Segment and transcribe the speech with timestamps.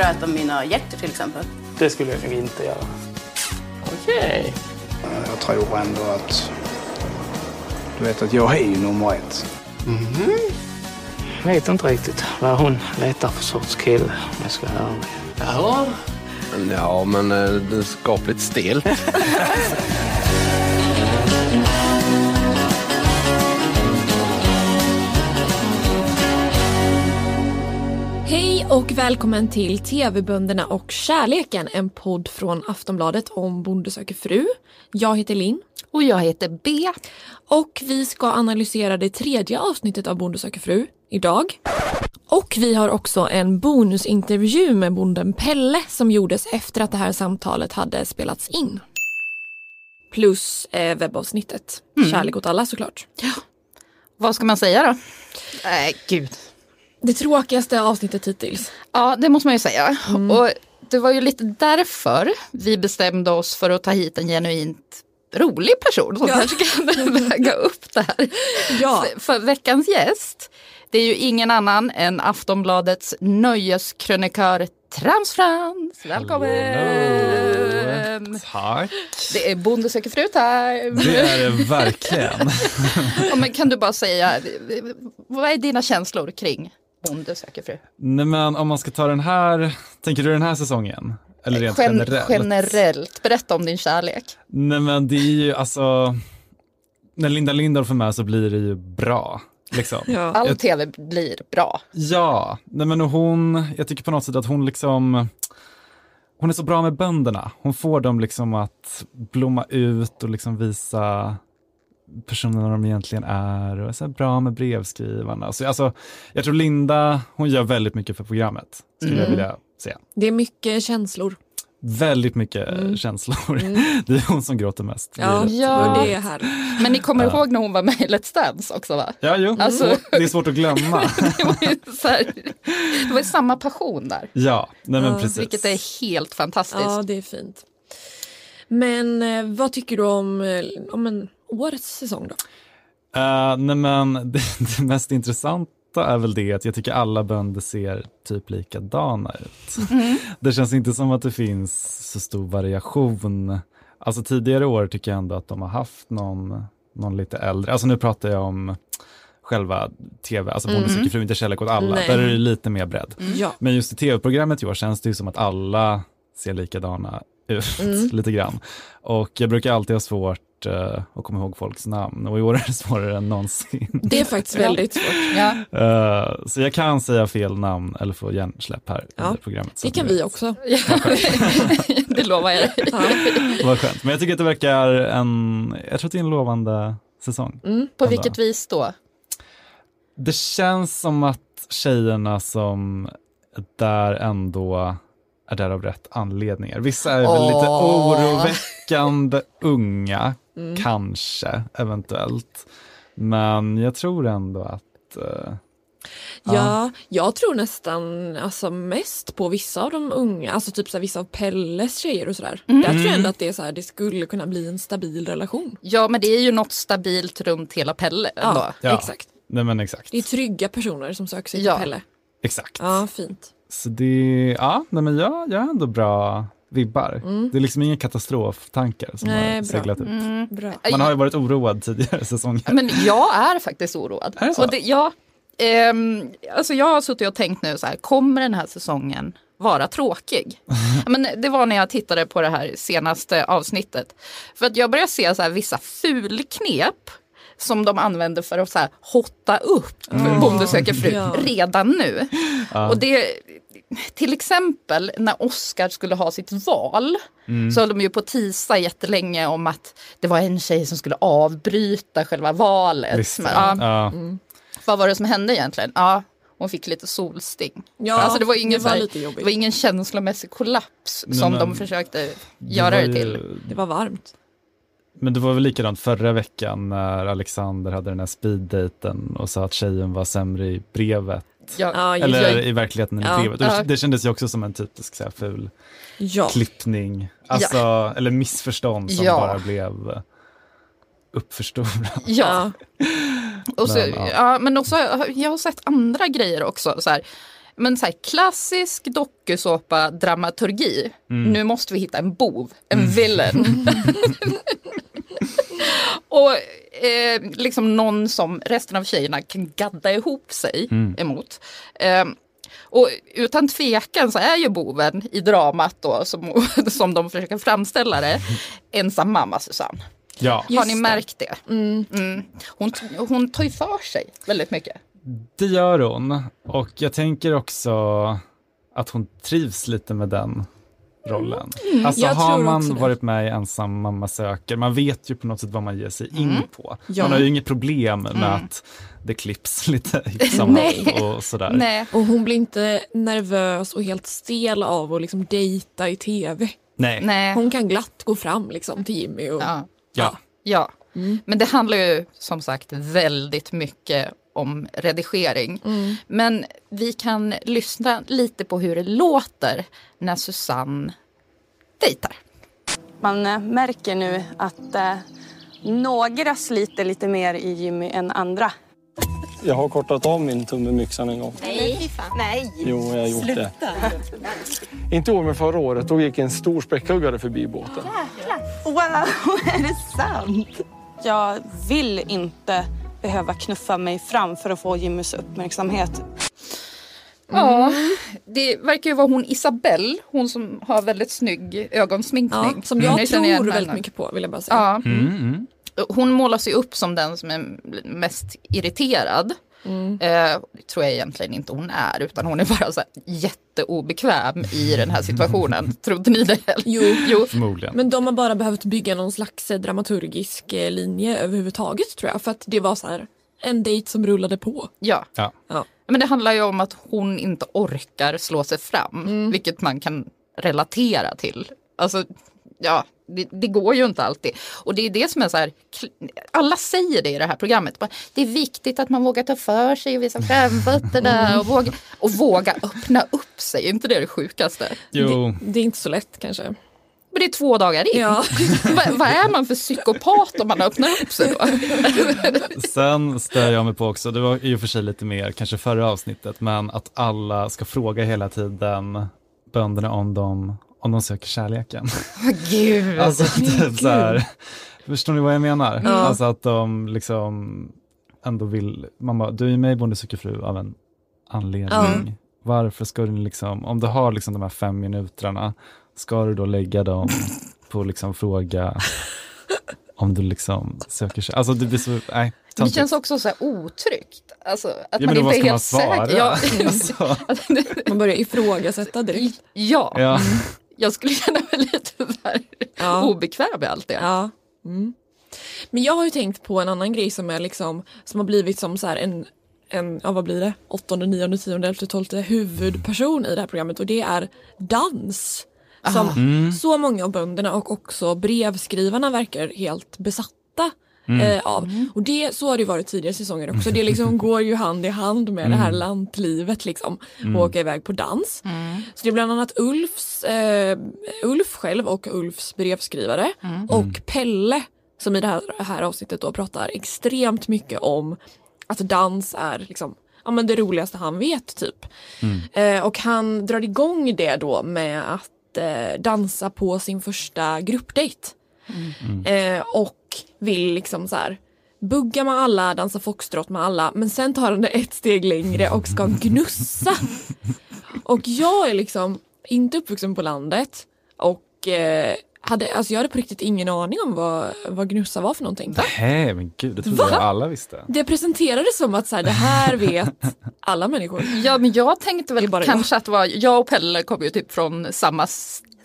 [0.00, 1.44] du äta mina hjärtor till exempel?
[1.78, 2.86] Det skulle jag nog inte göra.
[3.84, 4.54] Okej.
[5.26, 6.52] Jag tror ändå att...
[7.98, 9.46] Du vet att jag är ju nummer ett.
[11.44, 15.06] Jag vet inte riktigt vad hon letar för sorts kille om jag ska vara ärlig.
[15.38, 15.86] Ja.
[16.70, 18.84] Ja, men eh, det är skapligt stelt.
[28.30, 34.46] Hej och välkommen till TV-bönderna och kärleken, en podd från Aftonbladet om Bonde söker fru.
[34.92, 35.62] Jag heter Linn.
[35.90, 36.88] Och jag heter B.
[37.48, 41.44] Och vi ska analysera det tredje avsnittet av Bonde söker fru idag.
[42.28, 47.12] Och vi har också en bonusintervju med bonden Pelle som gjordes efter att det här
[47.12, 48.80] samtalet hade spelats in.
[50.12, 51.82] Plus eh, webbavsnittet.
[52.10, 53.06] Kärlek åt alla såklart.
[54.16, 54.98] Vad ska man säga då?
[55.64, 56.30] Nej, gud.
[57.02, 58.70] Det tråkigaste avsnittet hittills.
[58.92, 59.96] Ja, det måste man ju säga.
[60.30, 60.50] Och
[60.90, 65.00] det var ju lite därför vi bestämde oss för att ta hit en genuint
[65.34, 66.34] rolig person som Ja.
[66.34, 66.86] kanske kan
[67.28, 68.28] väga upp det här.
[68.80, 69.04] Ja.
[69.14, 70.50] För, för veckans gäst,
[70.90, 76.04] det är ju ingen annan än Aftonbladets nöjeskrönikör Trams Frans.
[76.04, 76.50] Välkommen!
[78.52, 78.90] Tack.
[79.32, 80.90] Det är Bonde söker fru time.
[81.04, 82.50] Det är det verkligen.
[83.30, 84.32] Ja, men kan du bara säga,
[85.28, 86.70] vad är dina känslor kring
[87.06, 87.76] Bonde söker fru?
[87.98, 91.14] Nej men om man ska ta den här, tänker du den här säsongen?
[91.44, 92.30] Eller rent Gen- generellt?
[92.30, 93.22] generellt.
[93.22, 94.24] Berätta om din kärlek.
[94.46, 96.14] Nej men det är ju alltså,
[97.14, 99.40] när Linda Lindorff är med så blir det ju bra.
[99.72, 99.98] Liksom.
[100.06, 100.20] Ja.
[100.32, 101.80] All Jag- tv blir bra.
[101.92, 105.28] Ja, nej men hon, jag tycker på något sätt att hon liksom,
[106.40, 107.50] hon är så bra med bönderna.
[107.62, 111.36] Hon får dem liksom att blomma ut och liksom visa
[112.26, 115.52] personerna de egentligen är och är så här bra med brevskrivarna.
[115.52, 115.92] Så, alltså,
[116.32, 119.98] jag tror Linda, hon gör väldigt mycket för programmet, skulle jag vilja säga.
[120.14, 121.36] Det är mycket känslor.
[121.82, 122.68] Väldigt mycket
[122.98, 123.56] känslor.
[124.06, 125.14] Det är hon som gråter mest.
[125.18, 125.54] Ja, det.
[125.54, 126.02] Ja.
[126.04, 126.40] det är här.
[126.82, 129.12] Men ni kommer ihåg när hon var med i Let's Dance också va?
[129.20, 131.00] Ja, jo, Alltså- det är svårt att glömma.
[131.38, 132.24] Det var ju så här,
[133.08, 134.30] det var samma passion där.
[134.32, 135.38] ja, nej men Ja, precis.
[135.38, 136.82] Vilket är helt fantastiskt.
[136.84, 137.64] Ja, det är fint.
[138.68, 140.62] Men eh, vad tycker du om, eh,
[140.92, 142.34] om en årets säsong då?
[143.20, 144.40] Uh, nej men det,
[144.76, 149.88] det mest intressanta är väl det att jag tycker alla bönder ser typ likadana ut.
[150.40, 153.58] Det känns inte som att det finns så stor variation.
[153.98, 157.86] Alltså tidigare år tycker jag ändå att de har haft någon, någon lite äldre, alltså
[157.86, 158.76] nu pratar jag om
[159.50, 159.90] själva
[160.28, 161.94] tv, alltså Bonde söker fru, inte kärlek åt alla.
[161.94, 162.08] Nej.
[162.08, 163.14] Där är det lite mer bredd.
[163.34, 163.52] Ja.
[163.58, 166.02] Men just i tv-programmet i år känns det ju som att alla
[166.36, 167.78] ser likadana ut
[168.12, 168.60] lite grann.
[169.02, 172.54] Och jag brukar alltid ha svårt eh, att komma ihåg folks namn och i år
[172.54, 174.00] är det svårare än någonsin.
[174.02, 175.36] Det är faktiskt väldigt svårt.
[175.36, 175.78] Ja.
[175.80, 179.80] Eh, så jag kan säga fel namn eller få hjärnsläpp här Ja, under programmet.
[179.82, 180.24] Det kan vi vet.
[180.24, 180.54] också.
[182.08, 182.70] det lovar jag.
[182.76, 183.02] Ja.
[183.64, 184.04] Vad skönt.
[184.04, 186.94] Men jag tycker att det verkar en, jag tror att det är en lovande
[187.24, 187.60] säsong.
[187.62, 188.06] På Ändå.
[188.08, 188.92] vilket vis då?
[190.16, 191.38] Det känns som att
[191.70, 193.08] tjejerna som
[193.56, 194.96] är där ändå
[195.50, 196.80] är där av rätt anledningar.
[196.80, 198.12] Vissa är väl lite Åh.
[198.12, 200.76] oroväckande unga, Mm.
[200.76, 202.66] kanske, eventuellt.
[203.14, 205.52] Men jag tror ändå att eh,
[206.42, 211.00] Ja, jag tror nästan alltså, mest på vissa av de unga, alltså typ så här,
[211.00, 212.62] vissa av Pelles tjejer och sådär.
[212.66, 215.26] Där tror jag ändå att det, är så här, det skulle kunna bli en stabil
[215.26, 215.76] relation.
[215.80, 218.60] Ja, men det är ju något stabilt runt hela Pelle ändå.
[218.60, 218.98] Ja, Ja.
[218.98, 219.28] exakt.
[219.48, 220.10] nej men exakt.
[220.10, 221.74] Det är trygga personer som söker sig Ja.
[221.74, 222.02] till Pelle.
[222.42, 222.78] Exakt.
[222.78, 223.50] Ja, fint.
[223.68, 227.22] Så det, ja, nej men jag, jag har ändå bra vibbar.
[227.52, 229.68] Det är liksom inga katastroftankar som Nej, har bra.
[229.68, 230.50] seglat ut.
[230.50, 230.72] Bra.
[230.90, 232.72] Man har ju varit oroad tidigare säsonger.
[232.72, 234.36] Men jag är faktiskt oroad.
[234.38, 234.62] Är det så?
[234.64, 235.12] Och det, ja,
[235.58, 239.86] ehm, alltså jag har suttit och tänkt nu så här, kommer den här säsongen vara
[239.88, 240.60] tråkig?
[241.04, 244.14] Ja, Men det var när jag tittade på det här senaste avsnittet.
[244.54, 247.10] För att jag börjar se så här vissa fulknep
[247.58, 251.34] som de använder för att så här, hotta upp Bonde söker fru Ja.
[251.44, 252.28] redan nu.
[252.90, 253.24] Och det,
[254.14, 257.16] till exempel när Oscar skulle ha sitt val
[257.74, 260.98] så höll de ju på att tisa jättelänge om att det var en tjej som
[260.98, 263.18] skulle avbryta själva valet.
[263.18, 263.76] Visst, Men, ja.
[263.80, 264.36] ja, Ja.
[264.84, 265.92] vad var det som hände egentligen?
[265.94, 266.22] Ja,
[266.58, 267.82] hon fick lite solsting.
[267.98, 269.38] Ja, alltså det var, ingen, det var här- lite jobbigt.
[269.38, 272.18] det var ingen känslomässig kollaps Nej, som men de försökte
[272.58, 273.28] Det göra var det till.
[273.28, 274.34] ju- Det var varmt.
[275.20, 279.64] Men det var väl likadant förra veckan när Alexander hade den här speeddaten och sa
[279.64, 281.44] att tjejen var sämre i brevet.
[281.76, 283.38] Ja, Eller jag, i verkligheten än i Ja.
[283.38, 283.60] brevet.
[283.60, 283.80] Ja.
[283.80, 285.70] Och Det kändes ju också som en typisk så här, ful
[286.18, 286.48] ja.
[286.48, 287.28] klippning.
[287.46, 289.40] Alltså, eller missförstånd som Ja.
[289.40, 290.22] bara blev
[291.32, 291.88] uppförstorat.
[292.26, 292.72] ja.
[293.76, 294.28] Och så, Men, ja.
[294.32, 294.58] ja.
[294.58, 294.96] men också,
[295.34, 296.94] jag har sett andra grejer också.
[296.98, 297.20] Så här.
[297.76, 301.10] Men så här, klassisk dokusåpa-dramaturgi.
[301.26, 303.64] Nu måste vi hitta en bov, en villain.
[306.30, 306.52] och
[307.04, 311.60] eh, liksom någon som resten av tjejerna kan gadda ihop sig emot.
[311.94, 312.24] Eh,
[312.82, 318.20] och utan tvekan så är ju boven i dramat då, som, som de försöker framställa
[318.20, 318.40] det,
[318.92, 320.04] ensam mamma Susanne.
[320.38, 321.54] Ja, Har ni märkt det?
[321.72, 322.42] Mm.
[322.68, 322.92] Hon,
[323.28, 324.96] hon tar ju för sig väldigt mycket.
[325.56, 326.44] det gör hon.
[326.68, 327.90] Och jag tänker också
[328.94, 330.64] att hon trivs lite med den
[331.26, 331.70] rollen.
[332.04, 335.60] Alltså Jag har man varit med i Ensam mamma söker, man vet ju på något
[335.60, 336.96] sätt vad man ger sig in på.
[337.06, 337.24] Ja.
[337.24, 338.84] Man har ju inget problem med att
[339.24, 341.04] det klipps lite hit som Nej.
[341.04, 341.70] happ och sådär.
[341.74, 342.06] Nej.
[342.12, 346.68] Och hon blir inte nervös och helt stel av att liksom dejta i tv.
[346.96, 347.20] Nej.
[347.22, 347.54] Nej.
[347.54, 349.88] Hon kan glatt gå fram liksom till Jimmy och Ja.
[350.14, 350.38] Ja.
[350.62, 350.90] Ja,
[351.44, 355.80] men det handlar ju som sagt väldigt mycket om redigering.
[356.26, 359.84] Men vi kan lyssna lite på hur det låter
[360.18, 361.12] när Susanne
[362.00, 362.36] dejtar.
[363.20, 365.14] Man eh, märker nu att eh,
[365.82, 368.72] några sliter lite mer i Jimmy än andra.
[369.62, 371.54] Jag har kortat av min tumme myxan en gång.
[371.62, 372.72] Nej, Nej.
[372.76, 373.70] Jo, jag har gjort det.
[375.12, 376.08] Inte år, men förra året.
[376.08, 378.04] Då gick en stor späckhuggare förbi båten.
[378.84, 378.94] Wow,
[379.74, 380.80] är det sant?
[381.24, 381.58] Jag
[381.88, 382.84] vill inte
[383.22, 386.22] behöva knuffa mig fram för att få Jimmys uppmärksamhet.
[387.52, 387.92] Ja,
[388.46, 392.72] det verkar ju vara hon Isabelle, hon som har väldigt snygg ögonsminkning.
[392.76, 393.70] ja, som jag igen tror henne.
[393.70, 394.76] väldigt mycket på vill jag bara säga.
[394.76, 395.66] Ja, Mm, mm.
[396.08, 399.52] hon målas ju upp som den som är mest irriterad.
[399.84, 400.12] Mm.
[400.20, 404.64] Eh, det tror jag egentligen inte hon är, utan hon är bara så här jätteobekväm
[404.72, 405.92] i den här situationen.
[406.04, 406.58] Trodde ni det?
[406.66, 406.82] heller?
[406.86, 407.02] Jo.
[407.28, 407.46] jo.
[407.46, 407.96] Förmodligen.
[407.96, 412.42] Men de har bara behövt bygga någon slags eh, dramaturgisk eh, linje överhuvudtaget tror jag.
[412.42, 413.26] För att det var så här
[413.62, 414.88] en dejt som rullade på.
[414.98, 415.24] Ja.
[415.34, 415.52] Ja.
[415.68, 415.84] Ja.
[416.08, 419.50] Men det handlar ju om att hon inte orkar slå sig fram, Mm.
[419.50, 420.24] vilket man kan
[420.58, 421.68] relatera till.
[421.98, 422.24] Alltså,
[422.78, 423.04] ja,
[423.36, 424.52] det, det går ju inte alltid.
[424.84, 425.72] Och det är det som är så här,
[426.50, 428.02] alla säger det i det här programmet.
[428.34, 432.30] Det är viktigt att man vågar ta för sig och visa framfötterna och våga, och
[432.30, 433.84] våga öppna upp sig.
[433.86, 434.92] Är inte det det sjukaste?
[435.10, 436.74] Jo, Det, det är inte så lätt kanske.
[437.32, 438.20] Men det är två dagar in.
[438.20, 438.44] Ja.
[438.96, 441.66] Va, vad är man för psykopat om man öppnar upp sig då?
[442.88, 445.78] Sen stör jag mig på också, det var i och för sig lite mer kanske
[445.78, 449.26] förra avsnittet, men att alla ska fråga hela tiden
[449.72, 452.06] bönderna om de, om de söker kärleken.
[452.70, 453.18] Gud.
[453.20, 454.44] Alltså typ så här,
[455.06, 456.00] förstår ni vad jag menar?
[456.04, 456.10] Ja.
[456.10, 457.92] Alltså att de liksom
[458.46, 460.94] ändå vill, man bara, du är med i Bonde söker fru av en
[461.48, 462.36] anledning.
[462.64, 465.74] Varför ska du liksom, om du har liksom de här fem minuterna,
[466.16, 467.28] ska du då lägga dem
[467.90, 469.00] på liksom fråga
[470.16, 472.52] om du liksom söker sig, alltså det blir så, nej.
[472.68, 472.96] Det töntigt.
[472.96, 474.42] känns också så här otryggt.
[474.64, 476.26] Alltså, att Ja, man inte är man helt svara?
[476.26, 476.38] säker.
[476.38, 476.56] Ja,
[476.86, 477.36] Alltså,
[478.08, 479.60] Man börjar ifrågasätta direkt.
[479.72, 480.12] ja.
[480.16, 480.40] ja.
[481.00, 482.60] Jag skulle känna mig lite här
[482.96, 483.24] Ja.
[483.24, 484.14] obekväm med allt det.
[484.14, 484.50] Ja.
[484.84, 485.14] Mm.
[485.90, 488.78] Men jag har ju tänkt på en annan grej som är liksom som har blivit
[488.78, 489.44] som så en
[489.92, 494.00] en, ja vad blir det, åttonde, nionde, tionde, elfte, tolfte huvudperson i det här programmet
[494.00, 494.48] och det är
[494.78, 495.66] dans.
[496.12, 496.72] Som Mm.
[496.72, 500.90] så många av bönderna och också brevskrivarna verkar helt besatta
[501.40, 502.08] eh, av.
[502.14, 503.90] Och det, så har det varit tidigare säsonger också.
[503.90, 507.18] Det liksom går ju hand i hand med det här lantlivet liksom.
[507.56, 508.62] Och åka iväg på dans.
[509.14, 510.98] Så det är bland annat Ulfs, eh,
[511.42, 513.52] Ulf själv och Ulfs brevskrivare
[513.88, 514.82] och Pelle
[515.18, 518.36] som i det här, här avsnittet då pratar extremt mycket om
[518.86, 520.14] att dans är liksom
[520.44, 522.06] Ja men det roligaste han vet typ.
[522.72, 528.48] Eh, och han drar igång det då med att eh, dansa på sin första gruppdate.
[529.44, 530.16] Eh, och
[530.58, 531.58] vill liksom så här
[532.00, 535.90] bugga med alla, dansa foxtrot med alla men sen tar han det ett steg längre
[535.90, 537.14] och ska gnussa.
[538.24, 541.06] och jag är liksom inte uppvuxen på landet
[541.36, 545.54] och eh, hade, alltså jag hade på riktigt ingen aning om vad, vad gnussa var
[545.54, 545.94] för någonting.
[546.18, 547.28] Nej men gud, det trodde Va?
[547.30, 548.04] jag alla visste.
[548.08, 550.28] Det presenterades som att så här, det här vet
[550.80, 551.42] alla människor.
[551.64, 554.50] Ja, men jag tänkte väl bara kanske att det var, jag och Pelle kom ju
[554.50, 555.46] typ från samma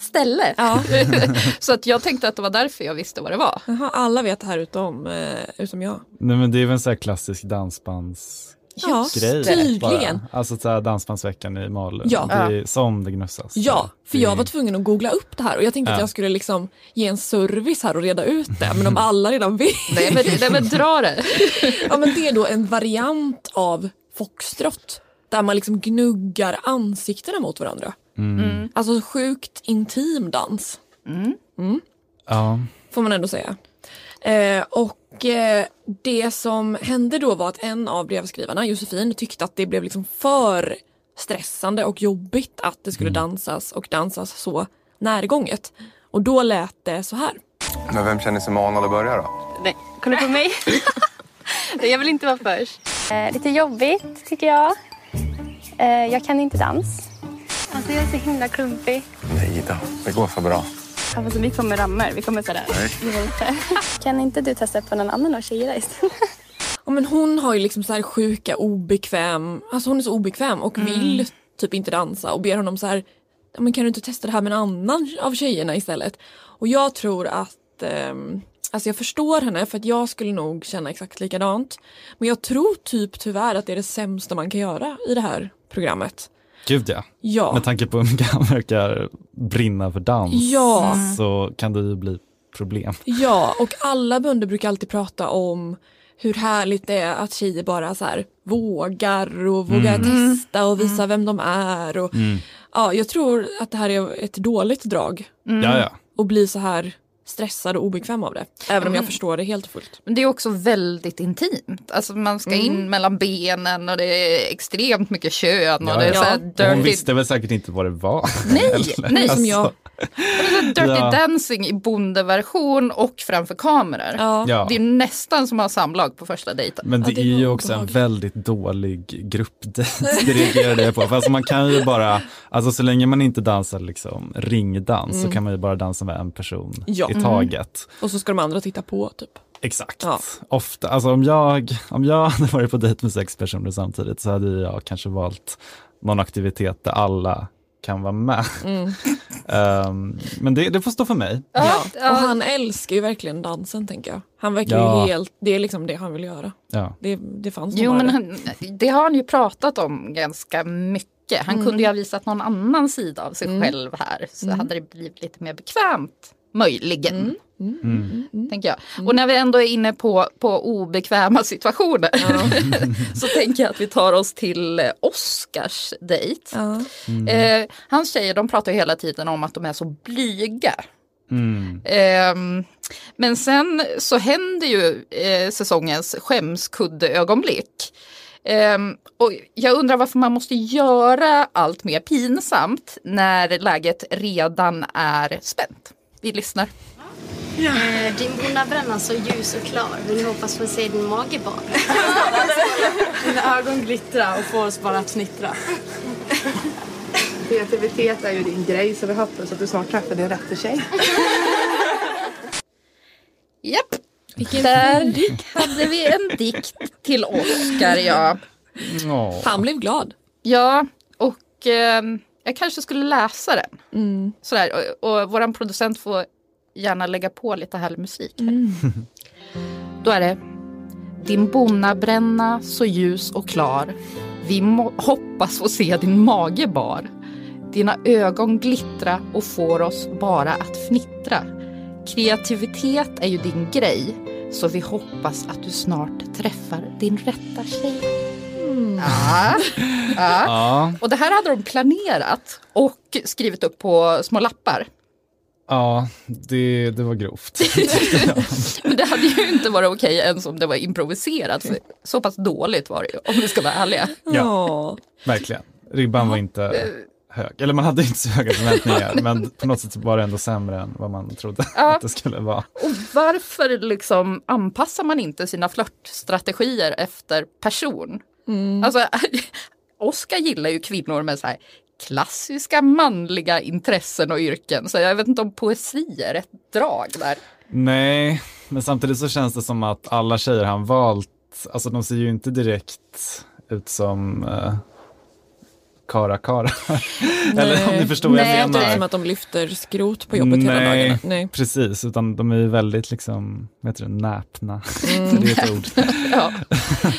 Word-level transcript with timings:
ställe. 0.06 0.54
Ja. 0.58 0.84
så 1.60 1.74
att 1.74 1.86
jag 1.86 2.02
tänkte 2.04 2.28
att 2.28 2.36
det 2.36 2.42
var 2.42 2.50
därför 2.50 2.84
jag 2.84 2.94
visste 2.94 3.22
vad 3.22 3.32
det 3.32 3.38
var. 3.38 3.62
Jaha, 3.66 3.90
alla 3.94 4.22
vet 4.22 4.40
det 4.40 4.48
här 4.48 4.58
utom, 4.58 5.08
eh, 5.08 5.30
utom 5.58 5.82
jag. 5.82 6.00
Nej 6.20 6.38
men 6.38 6.52
det 6.52 6.58
är 6.62 6.66
väl 6.66 6.74
en 6.74 6.80
sån 6.80 6.92
här 6.92 6.98
klassisk 6.98 7.44
dansbandsgrej 7.44 8.56
Ja, 8.76 9.08
tydligen. 9.46 9.80
bara. 9.80 10.20
Alltså 10.32 10.58
så 10.58 10.70
här 10.70 10.82
dansbandsveckan 10.82 11.58
i 11.58 11.70
Malung, 11.70 12.08
Ja. 12.10 12.26
det 12.26 12.34
är 12.56 12.66
som 12.66 13.04
det 13.04 13.12
gnussas. 13.12 13.58
Ja, 13.58 13.90
för 14.06 14.18
Det- 14.18 14.24
jag 14.24 14.36
var 14.36 14.44
tvungen 14.44 14.76
att 14.76 14.84
googla 14.84 15.10
upp 15.10 15.38
det 15.38 15.44
här 15.44 15.58
och 15.58 15.64
jag 15.64 15.74
tänkte 15.74 15.92
att 15.94 15.98
Ja. 16.00 16.02
jag 16.02 16.10
skulle 16.10 16.30
liksom 16.30 16.70
ge 16.94 17.08
en 17.08 17.18
service 17.18 17.84
här 17.84 17.96
och 17.98 18.02
reda 18.04 18.24
ut 18.26 18.48
det 18.60 18.74
men 18.78 18.88
om 18.88 18.98
alla 18.98 19.32
redan 19.32 19.58
vet. 19.58 19.70
Nej 19.96 20.12
men, 20.14 20.24
nej, 20.40 20.52
men 20.52 20.70
dra 20.70 21.02
det. 21.02 21.24
Ja 21.90 21.98
men 21.98 22.14
det 22.16 22.28
är 22.28 22.32
då 22.34 22.46
en 22.46 22.66
variant 22.66 23.50
av 23.54 23.90
foxtrot 24.18 25.02
där 25.30 25.42
man 25.42 25.56
liksom 25.56 25.80
gnuggar 25.80 26.60
ansiktena 26.64 27.40
mot 27.40 27.60
varandra. 27.60 27.94
Mm. 28.18 28.70
Alltså 28.76 29.02
sjukt 29.02 29.62
intim 29.64 30.32
dans 30.32 30.80
Ja. 32.28 32.60
får 32.92 33.02
man 33.02 33.12
ändå 33.12 33.28
säga. 33.28 33.56
Eh, 34.22 34.64
och 34.70 35.26
eh, 35.26 35.66
det 36.04 36.32
som 36.32 36.78
hände 36.82 37.18
då 37.20 37.36
var 37.36 37.50
att 37.50 37.64
en 37.64 37.88
av 37.88 38.08
brevskrivarna, 38.08 38.66
Josefin, 38.66 39.14
tyckte 39.14 39.46
att 39.46 39.56
det 39.56 39.66
blev 39.66 39.84
liksom 39.84 40.06
för 40.18 40.76
stressande 41.18 41.84
och 41.86 42.02
jobbigt 42.02 42.60
att 42.64 42.84
det 42.84 42.92
skulle 42.92 43.10
Mm. 43.10 43.22
dansas 43.22 43.72
och 43.72 43.88
dansas 43.92 44.30
så 44.42 44.66
närgånget. 45.00 45.74
Och 46.12 46.22
då 46.22 46.44
lät 46.44 46.76
det 46.84 47.04
så 47.04 47.16
här. 47.16 47.32
Men 47.94 48.06
vem 48.06 48.20
känner 48.20 48.40
sig 48.40 48.54
manad 48.54 48.84
att 48.84 48.90
börja 48.92 49.18
då? 49.18 49.30
Nej, 49.64 49.76
kolla 50.02 50.18
på 50.18 50.28
mig. 50.28 50.52
Nej, 51.76 51.92
jag 51.92 52.00
vill 52.00 52.08
inte 52.10 52.26
vara 52.26 52.38
först. 52.58 52.82
Eh, 53.12 53.34
lite 53.34 53.50
jobbigt 53.50 54.26
tycker 54.26 54.48
jag. 54.48 54.74
Eh, 55.78 56.06
jag 56.14 56.26
kan 56.26 56.40
inte 56.40 56.58
dans. 56.58 57.10
Alltså 57.76 57.92
jag 57.92 58.04
är 58.04 58.08
så 58.08 58.18
himla 58.18 58.48
klumpig. 58.48 59.04
Nej 59.36 59.64
då, 59.68 59.76
det 60.06 60.12
går 60.12 60.28
så 60.28 60.42
bra. 60.42 60.66
Ja, 61.16 61.24
fast 61.24 61.36
vi 61.36 61.50
kommer 61.50 61.78
rammer. 61.78 62.12
Vi 62.12 62.22
kommer 62.22 62.42
sådär. 62.42 62.66
Nej. 62.70 63.30
Kan 64.04 64.20
inte 64.20 64.42
du 64.42 64.56
testa 64.56 64.82
på 64.82 64.96
någon 64.96 65.10
annan 65.10 65.36
av 65.36 65.42
tjejerna 65.42 65.76
istället? 65.76 66.14
Ja, 66.86 66.92
men 66.92 67.06
hon 67.06 67.40
har 67.40 67.54
ju 67.54 67.60
liksom 67.60 67.84
så 67.84 67.94
här 67.94 68.02
sjuka 68.02 68.56
obekväm, 68.56 69.62
alltså 69.72 69.90
hon 69.90 69.98
är 69.98 70.02
så 70.02 70.12
obekväm 70.12 70.64
och 70.64 70.78
vill 70.78 71.28
typ 71.60 71.74
inte 71.74 71.92
dansa 71.92 72.34
och 72.34 72.42
ber 72.42 72.58
honom 72.58 72.78
så 72.78 72.88
här, 72.88 73.04
ja, 73.54 73.62
men 73.62 73.74
kan 73.74 73.84
du 73.84 73.88
inte 73.88 74.02
testa 74.02 74.28
det 74.28 74.34
här 74.34 74.42
med 74.42 74.54
en 74.54 74.60
annan 74.60 75.18
av 75.22 75.34
tjejerna 75.34 75.76
istället? 75.76 76.18
Och 76.36 76.68
jag 76.68 76.96
tror 76.96 77.28
att, 77.28 77.84
ehm, 77.84 78.42
alltså 78.72 78.90
jag 78.90 78.96
förstår 78.96 79.42
henne 79.42 79.66
för 79.66 79.78
att 79.78 79.86
jag 79.86 80.10
skulle 80.10 80.34
nog 80.34 80.66
känna 80.66 80.90
exakt 80.90 81.20
likadant. 81.20 81.78
Men 82.18 82.30
jag 82.30 82.42
tror 82.42 82.76
typ 82.84 83.20
tyvärr 83.20 83.56
att 83.56 83.66
det 83.66 83.72
är 83.72 83.76
det 83.76 83.84
sämsta 83.84 84.36
man 84.36 84.50
kan 84.50 84.62
göra 84.62 84.98
i 85.10 85.14
det 85.14 85.22
här 85.22 85.50
programmet. 85.70 86.30
Gud 86.68 86.90
ja. 86.90 87.04
Ja. 87.22 87.54
Med 87.54 87.64
tanke 87.64 87.86
på 87.88 87.98
hur 87.98 88.12
mycket 88.12 88.28
han 88.28 88.44
verkar 88.44 89.10
brinna 89.38 89.92
för 89.92 90.00
dans 90.00 90.34
Ja. 90.52 90.96
så 91.18 91.52
kan 91.58 91.74
det 91.74 91.80
ju 91.80 91.96
bli 91.96 92.18
problem. 92.58 92.94
Ja, 93.06 93.56
och 93.62 93.70
alla 93.82 94.20
bönder 94.20 94.48
brukar 94.48 94.70
alltid 94.70 94.90
prata 94.90 95.30
om 95.30 95.76
hur 96.18 96.34
härligt 96.34 96.88
det 96.88 96.98
är 96.98 97.14
att 97.16 97.34
tjejer 97.34 97.64
bara 97.64 97.96
så 97.96 98.06
här 98.06 98.26
vågar 98.46 99.48
och 99.48 99.68
vågar 99.68 99.96
Mm. 99.96 100.36
testa 100.38 100.66
och 100.66 100.80
visa 100.82 101.08
vem 101.08 101.26
de 101.26 101.40
är. 101.40 101.98
Och, 101.98 102.14
Mm. 102.16 102.38
ja, 102.74 102.94
jag 102.94 103.08
tror 103.10 103.46
att 103.62 103.72
det 103.72 103.78
här 103.78 103.90
är 103.90 104.24
ett 104.24 104.34
dåligt 104.34 104.84
drag. 104.84 105.26
Ja, 105.44 105.78
ja. 105.80 105.92
Och 106.18 106.26
bli 106.26 106.48
så 106.48 106.60
här 106.60 106.94
stressad 107.28 107.78
och 107.78 107.84
obekväm 107.84 108.24
av 108.24 108.34
det. 108.34 108.46
Även 108.70 108.88
om 108.88 108.94
jag 108.94 109.00
Mm. 109.02 109.06
förstår 109.06 109.38
det 109.38 109.44
helt 109.44 109.66
och 109.66 109.72
fullt. 109.72 110.02
Men 110.06 110.16
det 110.16 110.22
är 110.22 110.26
också 110.26 110.50
väldigt 110.50 111.20
intimt. 111.20 111.92
Alltså 111.94 112.16
man 112.16 112.40
ska 112.40 112.54
in 112.54 112.74
Mm. 112.76 112.90
mellan 112.90 113.18
benen 113.18 113.90
och 113.90 113.98
det 113.98 114.06
är 114.06 114.54
extremt 114.54 115.10
mycket 115.10 115.34
kön 115.34 115.84
och 115.88 115.90
Ja, 115.94 115.98
det 115.98 116.06
är 116.06 116.14
ja. 116.14 116.20
så 116.20 116.24
här 116.24 116.36
Och 116.36 116.42
Hon 116.42 116.52
dirty, 116.78 116.82
visste 116.82 117.14
väl 117.14 117.26
säkert 117.26 117.52
inte 117.52 117.72
vad 117.72 117.86
det 117.86 117.90
var. 117.90 118.30
Nej, 118.54 118.72
nej, 118.74 118.84
som 118.84 119.06
Alltså, 119.32 119.42
jag. 119.46 119.72
det 119.98 120.58
är 120.58 120.62
dirty 120.88 121.00
Ja. 121.00 121.12
dancing 121.12 121.66
i 121.68 121.74
bondeversion 121.74 122.92
och 122.92 123.14
framför 123.18 123.56
kameror. 123.56 124.16
Ja. 124.48 124.66
Det 124.70 124.76
är 124.76 124.80
nästan 124.80 125.48
som 125.48 125.60
att 125.60 125.64
ha 125.64 125.70
samlag 125.70 126.18
på 126.18 126.26
första 126.26 126.54
dejten. 126.54 126.86
Men 126.90 127.02
det, 127.02 127.10
Ja, 127.12 127.16
det 127.16 127.22
är 127.22 127.38
ju 127.38 127.48
också 127.48 127.74
en 127.74 127.86
väldigt 127.86 128.36
dålig 128.36 129.06
gruppdejt, 129.32 129.90
det 130.26 130.32
reagerade 130.34 130.84
jag 130.84 130.96
på. 130.96 131.02
För 131.02 131.16
alltså 131.16 131.32
man 131.32 131.44
kan 131.44 131.68
ju 131.74 131.84
bara, 131.84 132.22
alltså 132.50 132.72
så 132.72 132.84
länge 132.84 133.06
man 133.06 133.22
inte 133.22 133.42
dansar 133.42 133.80
liksom 133.80 134.34
ringdans 134.36 135.22
så 135.22 135.32
kan 135.32 135.44
man 135.44 135.54
ju 135.54 135.58
bara 135.58 135.76
dansa 135.76 136.06
med 136.06 136.20
en 136.20 136.32
person 136.32 136.84
Mm. 137.18 137.26
Mm. 137.26 137.50
taget. 137.50 137.88
Och 138.02 138.12
så 138.12 138.20
ska 138.20 138.32
de 138.32 138.40
andra 138.40 138.62
titta 138.62 138.82
på 138.82 139.10
typ. 139.10 139.40
Exakt. 139.62 140.04
Ja. 140.04 140.20
Ofta, 140.50 140.90
alltså 140.90 141.12
om 141.12 141.24
jag, 141.24 141.72
om 141.90 142.04
jag 142.04 142.30
hade 142.30 142.52
varit 142.52 142.72
på 142.72 142.78
dejt 142.78 143.06
med 143.06 143.14
sex 143.14 143.36
personer 143.36 143.72
samtidigt 143.72 144.20
så 144.20 144.32
hade 144.32 144.62
jag 144.62 144.84
kanske 144.84 145.10
valt 145.10 145.58
någon 146.02 146.20
aktivitet 146.20 146.84
där 146.84 146.92
alla 146.92 147.48
kan 147.84 148.02
vara 148.02 148.14
med. 148.14 148.46
Mm. 148.66 148.92
Ehm, 149.48 150.20
men 150.40 150.54
det, 150.54 150.70
det 150.70 150.82
får 150.82 150.92
stå 150.92 151.06
för 151.06 151.14
mig. 151.16 151.42
Ja. 151.52 151.84
ja. 151.96 152.12
Och 152.12 152.18
han 152.18 152.42
älskar 152.42 152.96
ju 152.96 153.02
verkligen 153.02 153.42
dansen 153.42 153.88
tänker 153.88 154.12
jag. 154.12 154.22
Han 154.40 154.54
verkar 154.54 154.78
Ja. 154.78 155.02
ju 155.08 155.12
helt, 155.14 155.32
det 155.42 155.52
är 155.56 155.60
liksom 155.60 155.88
det 155.88 155.96
han 155.96 156.14
vill 156.14 156.24
göra. 156.24 156.52
Ja. 156.72 156.96
Det, 157.00 157.16
det 157.16 157.52
fanns 157.52 157.76
Jo 157.78 157.94
men 157.94 158.10
han, 158.10 158.38
det 158.80 158.88
har 158.88 159.04
han 159.04 159.16
ju 159.16 159.24
pratat 159.24 159.78
om 159.78 160.14
ganska 160.14 160.64
mycket. 160.64 161.46
Han 161.46 161.66
kunde 161.66 161.84
ju 161.84 161.86
ha 161.88 161.94
visat 161.94 162.26
någon 162.26 162.42
annan 162.42 162.90
sida 162.90 163.24
av 163.24 163.34
sig 163.34 163.62
själv 163.62 163.92
här. 164.00 164.28
Så 164.34 164.52
hade 164.52 164.76
det 164.76 164.90
blivit 164.90 165.22
lite 165.22 165.44
mer 165.44 165.54
bekvämt. 165.54 166.35
Möjligen. 166.56 167.36
Mm. 167.60 168.50
Tänker 168.50 168.70
jag. 168.70 169.08
Och 169.08 169.16
när 169.16 169.28
vi 169.28 169.36
ändå 169.38 169.62
är 169.62 169.66
inne 169.68 169.94
på, 169.94 170.30
på 170.40 170.80
obekväma 170.80 171.44
situationer 171.44 172.10
så 173.16 173.28
tänker 173.28 173.64
jag 173.64 173.70
att 173.70 173.82
vi 173.82 173.88
tar 173.88 174.14
oss 174.14 174.34
till 174.34 174.80
eh, 174.80 174.92
Oscars 175.00 175.94
dejt. 176.02 176.42
Ja. 176.54 176.82
Eh, 177.32 177.66
hans 177.90 178.14
tjejer 178.14 178.34
de 178.34 178.48
pratar 178.48 178.72
ju 178.72 178.78
hela 178.78 178.96
tiden 178.96 179.28
om 179.28 179.44
att 179.44 179.54
de 179.54 179.66
är 179.66 179.74
så 179.74 179.86
blyga. 179.86 180.74
Mm. 181.32 181.82
Ehm, 181.86 182.64
men 183.16 183.36
sen 183.36 183.84
så 183.98 184.18
händer 184.18 184.68
ju 184.68 185.06
eh, 185.10 185.50
säsongens 185.50 186.16
skämskuddeögonblick. 186.20 187.94
Ehm, 188.46 188.96
och 189.18 189.32
jag 189.54 189.78
undrar 189.78 189.98
varför 189.98 190.20
man 190.20 190.32
måste 190.32 190.56
göra 190.56 191.48
allt 191.52 191.84
mer 191.84 192.00
pinsamt 192.00 192.98
när 193.04 193.60
läget 193.60 194.04
redan 194.12 194.86
är 194.94 195.40
spänt. 195.42 195.95
Vi 196.26 196.32
lyssnar. 196.32 196.68
Eh, 197.58 198.16
Din 198.18 198.36
bruna 198.38 198.66
bränna 198.66 199.00
så 199.00 199.14
ljus 199.14 199.56
och 199.56 199.64
klar. 199.68 199.90
Men 200.08 200.20
jag 200.20 200.28
hoppas 200.28 200.58
få 200.58 200.68
se 200.68 200.88
din 200.88 201.06
mage 201.06 201.40
bara. 201.46 201.60
Dina 203.26 203.58
ögon 203.60 203.82
glittra 203.86 204.36
och 204.38 204.44
får 204.44 204.66
oss 204.66 204.82
bara 204.82 204.98
att 204.98 205.12
fnittra. 205.12 205.56
Kreativitet 207.50 208.24
är 208.24 208.32
ju 208.32 208.44
din 208.44 208.66
grej 208.66 208.96
så 208.96 209.06
vi 209.06 209.14
hoppas 209.14 209.52
att 209.52 209.60
du 209.60 209.68
snart 209.68 209.90
träffar 209.92 210.16
din 210.16 210.30
rätta 210.30 210.56
tjej. 210.56 210.82
Japp, 213.62 213.96
där 214.52 215.14
hade 215.60 215.86
vi 215.86 216.06
en 216.06 216.38
dikt 216.38 216.74
till 217.04 217.26
Oscar 217.26 217.96
ja. 217.98 218.38
Han 219.44 219.62
blev 219.62 219.76
glad. 219.76 220.14
Ja, 220.42 220.86
och 221.18 221.68
ehm, 221.68 222.20
jag 222.46 222.56
kanske 222.56 222.82
skulle 222.82 223.04
läsa 223.04 223.56
den. 223.56 224.02
Mm. 224.02 224.34
Sådär, 224.42 224.70
och, 225.02 225.22
och 225.22 225.32
våran 225.32 225.54
producent 225.54 226.00
får 226.00 226.26
gärna 226.76 227.08
lägga 227.08 227.30
på 227.30 227.56
lite 227.56 227.78
härlig 227.78 228.00
musik. 228.00 228.34
Här. 228.40 228.72
Då 230.04 230.12
är 230.12 230.20
det 230.20 230.38
Din 231.26 231.52
bonnabränna 231.52 232.62
så 232.62 232.86
ljus 232.86 233.32
och 233.32 233.48
klar. 233.48 233.94
Vi 234.48 234.62
hoppas 234.98 235.60
få 235.60 235.70
se 235.70 235.98
din 235.98 236.20
mage 236.20 236.68
bar. 236.68 237.10
Dina 237.72 237.98
ögon 238.06 238.60
glittra 238.60 239.22
och 239.34 239.44
får 239.44 239.82
oss 239.82 240.08
bara 240.20 240.52
att 240.52 240.78
fnittra. 240.88 241.44
Kreativitet 242.08 243.20
är 243.20 243.28
ju 243.28 243.38
din 243.38 243.68
grej. 243.72 244.16
Så 244.52 244.68
vi 244.68 244.80
hoppas 244.80 245.48
att 245.48 245.64
du 245.64 245.70
snart 245.70 246.36
träffar 246.36 246.96
din 247.00 247.18
rätta 247.18 247.64
tjej. 247.64 248.25
Ja. 248.98 249.56
ja. 250.16 250.46
Ja, 250.46 250.94
Och 251.02 251.10
det 251.10 251.16
här 251.16 251.32
hade 251.36 251.50
de 251.50 251.64
planerat 251.64 252.60
och 252.74 252.98
skrivit 253.26 253.64
upp 253.64 253.80
på 253.80 254.20
små 254.24 254.40
lappar. 254.40 254.88
ja 255.70 256.08
det, 256.26 256.92
det 256.92 257.04
var 257.04 257.14
grovt. 257.16 257.62
Men 258.84 258.98
det 258.98 259.04
hade 259.06 259.22
ju 259.28 259.48
inte 259.54 259.70
varit 259.70 259.90
okej 259.90 260.16
ens 260.18 260.46
om 260.46 260.60
det 260.60 260.68
var 260.68 260.76
improviserat. 260.76 261.66
Så 262.04 262.22
pass 262.22 262.36
dåligt 262.36 262.90
var 262.90 263.04
det 263.04 263.10
ju, 263.14 263.20
om 263.34 263.42
vi 263.42 263.48
ska 263.48 263.62
vara 263.62 263.74
ärliga. 263.74 264.10
Ja. 264.26 264.98
Verkligen. 265.26 265.62
Ribban 265.94 266.30
var 266.30 266.38
inte 266.38 266.92
hög. 267.30 267.62
Eller 267.62 267.74
man 267.74 267.86
hade 267.86 268.02
inte 268.02 268.20
så 268.20 268.30
höga 268.30 268.54
förväntningar 268.54 269.14
men 269.22 269.50
på 269.50 269.68
något 269.68 269.80
sätt 269.80 269.96
var 269.96 270.18
det 270.18 270.24
ändå 270.24 270.38
sämre 270.38 270.82
än 270.82 270.96
vad 271.00 271.12
man 271.12 271.36
trodde 271.36 271.66
Ja. 271.76 271.96
att 271.96 272.02
det 272.02 272.10
skulle 272.10 272.40
vara. 272.40 272.58
Och 272.58 272.92
varför 273.14 273.78
liksom 273.78 274.42
anpassar 274.46 275.04
man 275.04 275.20
inte 275.20 275.48
sina 275.48 275.70
flörtstrategier 275.70 276.96
efter 276.98 277.46
person? 277.64 278.20
Alltså, 278.84 279.00
Oskar 280.00 280.38
gillar 280.38 280.70
ju 280.70 280.80
kvinnor 280.80 281.24
med 281.24 281.40
så 281.40 281.48
här 281.48 281.58
klassiska 282.08 282.82
manliga 282.82 283.62
intressen 283.62 284.32
och 284.32 284.40
yrken. 284.40 284.90
Så 284.90 284.98
jag 284.98 285.16
vet 285.16 285.28
inte 285.28 285.42
om 285.42 285.52
poesi 285.52 286.22
är 286.22 286.36
ett 286.36 286.50
drag 286.74 287.08
där. 287.20 287.38
Nej, 287.68 288.42
men 288.70 288.82
samtidigt 288.82 289.18
så 289.18 289.28
känns 289.28 289.54
det 289.54 289.62
som 289.62 289.84
att 289.84 290.14
alla 290.14 290.38
tjejer 290.38 290.64
han 290.64 290.86
valt, 290.86 291.30
alltså 291.74 291.90
de 291.90 292.04
ser 292.04 292.16
ju 292.16 292.30
inte 292.30 292.52
direkt 292.52 293.46
ut 293.70 293.90
som 293.90 294.44
uh, 294.44 294.76
Kara 296.08 296.38
Kara. 296.38 296.70
Eller 297.58 297.90
om 297.90 297.96
ni 297.96 298.08
förstår 298.08 298.30
vad 298.30 298.38
Nej, 298.38 298.48
jag 298.48 298.58
det 298.58 298.62
är 298.62 298.66
inte 298.66 298.80
menar. 298.80 298.94
som 298.94 299.04
att 299.04 299.12
de 299.12 299.24
lyfter 299.24 299.68
skrot 299.68 300.28
på 300.28 300.38
jobbet 300.38 300.60
hela 300.64 300.74
Nej, 300.74 301.00
dagarna. 301.04 301.20
Nej. 301.24 301.48
precis, 301.48 302.06
utan 302.06 302.36
de 302.36 302.52
är 302.52 302.56
ju 302.56 302.68
väldigt 302.68 303.12
liksom, 303.12 303.68
vad 303.82 303.90
heter 303.94 304.04
det, 304.04 304.10
näpna. 304.12 304.82
Mm. 305.18 305.36
det 305.42 305.52
är 305.52 305.64
ett 305.64 305.72
ord. 305.72 305.86
Ja. 306.32 306.54